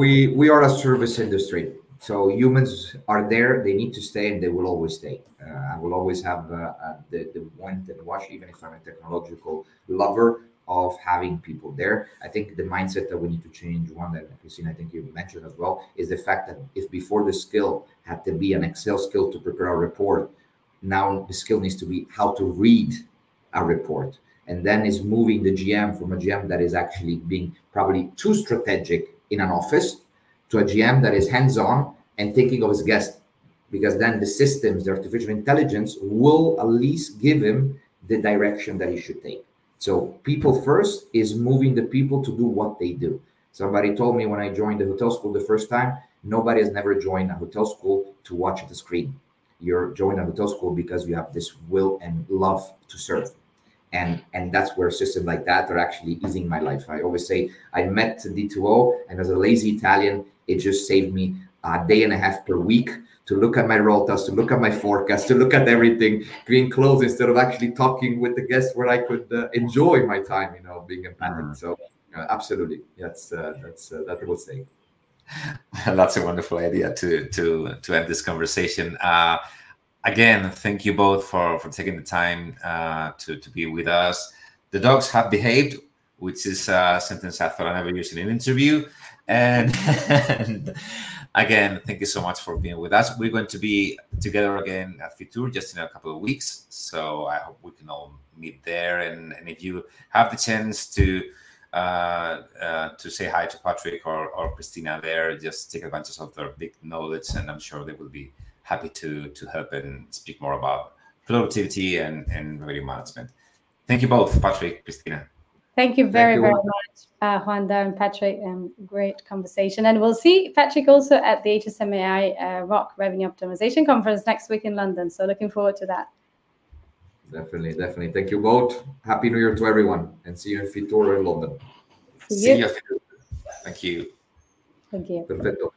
We 0.00 0.28
we 0.40 0.50
are 0.50 0.62
a 0.62 0.70
service 0.70 1.18
industry 1.18 1.64
so 1.98 2.28
humans 2.28 2.96
are 3.08 3.28
there 3.28 3.62
they 3.64 3.72
need 3.72 3.92
to 3.92 4.00
stay 4.00 4.32
and 4.32 4.42
they 4.42 4.48
will 4.48 4.66
always 4.66 4.94
stay. 4.94 5.20
Uh, 5.44 5.74
i 5.74 5.78
will 5.78 5.94
always 5.94 6.22
have 6.22 6.50
uh, 6.52 6.72
uh, 6.84 6.96
the, 7.10 7.30
the 7.34 7.42
want 7.56 7.88
and 7.88 8.00
watch 8.04 8.24
even 8.30 8.48
if 8.48 8.62
i'm 8.62 8.74
a 8.74 8.78
technological 8.78 9.66
lover 9.88 10.42
of 10.70 10.98
having 10.98 11.38
people 11.38 11.72
there. 11.72 12.08
I 12.22 12.28
think 12.28 12.54
the 12.54 12.62
mindset 12.62 13.08
that 13.08 13.16
we 13.16 13.28
need 13.28 13.42
to 13.42 13.48
change 13.48 13.90
one 13.90 14.12
that 14.12 14.28
christine 14.40 14.68
i 14.68 14.72
think 14.72 14.92
you 14.92 15.02
mentioned 15.14 15.44
as 15.46 15.56
well 15.56 15.88
is 15.96 16.08
the 16.10 16.18
fact 16.18 16.48
that 16.48 16.58
if 16.74 16.90
before 16.90 17.24
the 17.24 17.32
skill 17.32 17.86
had 18.02 18.24
to 18.26 18.32
be 18.32 18.52
an 18.52 18.62
excel 18.64 18.98
skill 18.98 19.32
to 19.32 19.38
prepare 19.38 19.68
a 19.68 19.76
report 19.76 20.30
now 20.82 21.24
the 21.26 21.34
skill 21.34 21.60
needs 21.60 21.76
to 21.76 21.86
be 21.86 22.06
how 22.10 22.32
to 22.34 22.44
read 22.44 22.94
a 23.54 23.64
report. 23.64 24.18
And 24.46 24.64
then 24.64 24.86
is 24.86 25.02
moving 25.02 25.42
the 25.42 25.52
gm 25.52 25.98
from 25.98 26.12
a 26.12 26.16
gm 26.16 26.48
that 26.48 26.62
is 26.62 26.74
actually 26.74 27.16
being 27.16 27.54
probably 27.72 28.10
too 28.16 28.34
strategic 28.34 29.14
in 29.30 29.40
an 29.40 29.50
office 29.50 30.02
to 30.50 30.58
a 30.58 30.64
GM 30.64 31.02
that 31.02 31.14
is 31.14 31.28
hands 31.28 31.58
on 31.58 31.94
and 32.18 32.34
thinking 32.34 32.62
of 32.62 32.70
his 32.70 32.82
guest, 32.82 33.20
because 33.70 33.98
then 33.98 34.20
the 34.20 34.26
systems, 34.26 34.84
the 34.84 34.90
artificial 34.90 35.30
intelligence, 35.30 35.96
will 36.00 36.58
at 36.60 36.68
least 36.68 37.20
give 37.20 37.42
him 37.42 37.78
the 38.06 38.20
direction 38.20 38.78
that 38.78 38.90
he 38.90 39.00
should 39.00 39.22
take. 39.22 39.44
So, 39.78 40.18
people 40.24 40.62
first 40.62 41.06
is 41.12 41.36
moving 41.36 41.74
the 41.74 41.82
people 41.82 42.24
to 42.24 42.36
do 42.36 42.44
what 42.44 42.78
they 42.78 42.92
do. 42.92 43.20
Somebody 43.52 43.94
told 43.94 44.16
me 44.16 44.26
when 44.26 44.40
I 44.40 44.52
joined 44.52 44.80
the 44.80 44.86
hotel 44.86 45.10
school 45.10 45.32
the 45.32 45.40
first 45.40 45.68
time, 45.70 45.98
Nobody 46.24 46.60
has 46.60 46.70
never 46.70 46.94
joined 46.94 47.30
a 47.30 47.34
hotel 47.34 47.64
school 47.64 48.14
to 48.24 48.34
watch 48.34 48.66
the 48.68 48.74
screen. 48.74 49.18
You're 49.60 49.92
joining 49.92 50.20
a 50.20 50.24
hotel 50.24 50.48
school 50.48 50.74
because 50.74 51.08
you 51.08 51.14
have 51.14 51.32
this 51.32 51.54
will 51.68 51.98
and 52.02 52.26
love 52.28 52.72
to 52.88 52.98
serve. 52.98 53.30
And 53.92 54.22
and 54.34 54.52
that's 54.52 54.76
where 54.76 54.90
systems 54.90 55.26
like 55.26 55.44
that 55.46 55.70
are 55.70 55.78
actually 55.78 56.18
easing 56.24 56.48
my 56.48 56.60
life. 56.60 56.84
I 56.88 57.00
always 57.00 57.26
say 57.26 57.50
I 57.72 57.84
met 57.84 58.18
D2O, 58.18 59.00
and 59.08 59.18
as 59.18 59.30
a 59.30 59.36
lazy 59.36 59.70
Italian, 59.70 60.26
it 60.46 60.56
just 60.58 60.86
saved 60.86 61.14
me 61.14 61.36
a 61.64 61.84
day 61.86 62.02
and 62.04 62.12
a 62.12 62.18
half 62.18 62.46
per 62.46 62.56
week 62.56 62.90
to 63.26 63.36
look 63.36 63.56
at 63.58 63.68
my 63.68 63.78
rotas, 63.78 64.24
to 64.26 64.32
look 64.32 64.50
at 64.52 64.60
my 64.60 64.70
forecast, 64.70 65.28
to 65.28 65.34
look 65.34 65.52
at 65.52 65.68
everything, 65.68 66.24
green 66.46 66.70
clothes 66.70 67.02
instead 67.02 67.28
of 67.28 67.36
actually 67.36 67.70
talking 67.72 68.20
with 68.20 68.34
the 68.34 68.42
guests 68.42 68.74
where 68.74 68.88
I 68.88 68.98
could 68.98 69.30
uh, 69.32 69.50
enjoy 69.50 70.06
my 70.06 70.20
time, 70.20 70.54
you 70.54 70.62
know, 70.62 70.84
being 70.88 71.04
empathic. 71.04 71.44
Mm. 71.44 71.56
So 71.56 71.76
uh, 72.16 72.26
absolutely, 72.30 72.80
that's 72.98 73.32
uh, 73.32 73.54
that's 73.62 73.92
uh, 73.92 74.02
that 74.06 74.26
would 74.26 74.40
say. 74.40 74.64
That's 75.84 76.16
a 76.16 76.24
wonderful 76.24 76.56
idea 76.56 76.94
to 76.94 77.28
to 77.28 77.74
to 77.82 77.94
end 77.94 78.08
this 78.08 78.22
conversation. 78.22 78.96
Uh, 79.02 79.36
again, 80.04 80.50
thank 80.50 80.84
you 80.84 80.94
both 80.94 81.24
for 81.24 81.58
for 81.58 81.68
taking 81.70 81.96
the 81.96 82.02
time 82.02 82.56
uh, 82.64 83.12
to 83.18 83.36
to 83.36 83.50
be 83.50 83.66
with 83.66 83.88
us. 83.88 84.32
The 84.70 84.80
dogs 84.80 85.10
have 85.10 85.30
behaved, 85.30 85.76
which 86.18 86.46
is 86.46 86.68
a 86.68 87.00
sentence 87.00 87.40
I 87.40 87.48
thought 87.48 87.66
I 87.66 87.74
never 87.74 87.94
used 87.94 88.12
in 88.12 88.18
an 88.18 88.28
interview, 88.28 88.86
and, 89.28 89.74
and 90.08 90.74
again, 91.34 91.80
thank 91.86 92.00
you 92.00 92.06
so 92.06 92.20
much 92.22 92.40
for 92.40 92.56
being 92.56 92.78
with 92.78 92.92
us. 92.92 93.16
We're 93.18 93.30
going 93.30 93.46
to 93.48 93.58
be 93.58 93.98
together 94.20 94.56
again 94.56 94.98
at 95.02 95.18
Fitur 95.18 95.52
just 95.52 95.76
in 95.76 95.82
a 95.82 95.88
couple 95.88 96.14
of 96.14 96.20
weeks. 96.20 96.66
So 96.70 97.26
I 97.26 97.36
hope 97.36 97.58
we 97.62 97.72
can 97.72 97.90
all 97.90 98.14
meet 98.36 98.64
there. 98.64 99.00
And, 99.00 99.32
and 99.34 99.48
if 99.48 99.62
you 99.62 99.84
have 100.10 100.30
the 100.30 100.36
chance 100.36 100.86
to 100.94 101.22
uh, 101.74 102.42
uh, 102.62 102.88
to 102.96 103.10
say 103.10 103.26
hi 103.26 103.44
to 103.44 103.58
Patrick 103.58 104.06
or, 104.06 104.30
or 104.30 104.54
Cristina 104.54 105.00
there, 105.02 105.36
just 105.36 105.70
take 105.70 105.84
advantage 105.84 106.18
of 106.18 106.34
their 106.34 106.50
big 106.50 106.72
knowledge, 106.82 107.28
and 107.36 107.50
I'm 107.50 107.60
sure 107.60 107.84
they 107.84 107.92
will 107.92 108.08
be 108.08 108.32
happy 108.68 108.88
to 108.90 109.28
to 109.28 109.46
help 109.46 109.72
and 109.72 110.06
speak 110.10 110.40
more 110.40 110.54
about 110.58 110.92
productivity 111.26 111.98
and, 111.98 112.26
and 112.28 112.60
revenue 112.60 112.84
management. 112.84 113.30
Thank 113.86 114.02
you 114.02 114.08
both, 114.08 114.40
Patrick, 114.42 114.84
Cristina. 114.84 115.26
Thank 115.76 115.96
you 115.96 116.08
very, 116.08 116.34
Thank 116.34 116.36
you. 116.36 116.42
very 116.42 116.54
much, 116.54 116.96
uh, 117.22 117.44
Juanda 117.44 117.86
and 117.86 117.96
Patrick. 117.96 118.40
Um, 118.44 118.72
great 118.84 119.24
conversation. 119.24 119.86
And 119.86 120.00
we'll 120.00 120.14
see 120.14 120.52
Patrick 120.54 120.88
also 120.88 121.16
at 121.16 121.42
the 121.44 121.50
HSMAI 121.50 122.20
uh, 122.42 122.64
ROC 122.64 122.94
Revenue 122.98 123.28
Optimization 123.30 123.86
Conference 123.86 124.22
next 124.26 124.50
week 124.50 124.64
in 124.64 124.74
London. 124.74 125.08
So 125.08 125.24
looking 125.24 125.50
forward 125.50 125.76
to 125.76 125.86
that. 125.86 126.08
Definitely, 127.30 127.74
definitely. 127.74 128.12
Thank 128.12 128.30
you 128.30 128.40
both. 128.40 128.84
Happy 129.04 129.30
New 129.30 129.38
Year 129.38 129.54
to 129.54 129.66
everyone 129.66 130.14
and 130.24 130.36
see 130.38 130.50
you 130.50 130.60
in 130.60 130.66
Fitur 130.66 131.18
in 131.18 131.24
London. 131.24 131.58
See 132.30 132.58
you. 132.58 132.68
See 132.68 132.80
you. 132.90 133.00
Thank 133.64 133.82
you. 133.82 134.12
Thank 134.90 135.10
you. 135.10 135.24
Perfecto. 135.28 135.72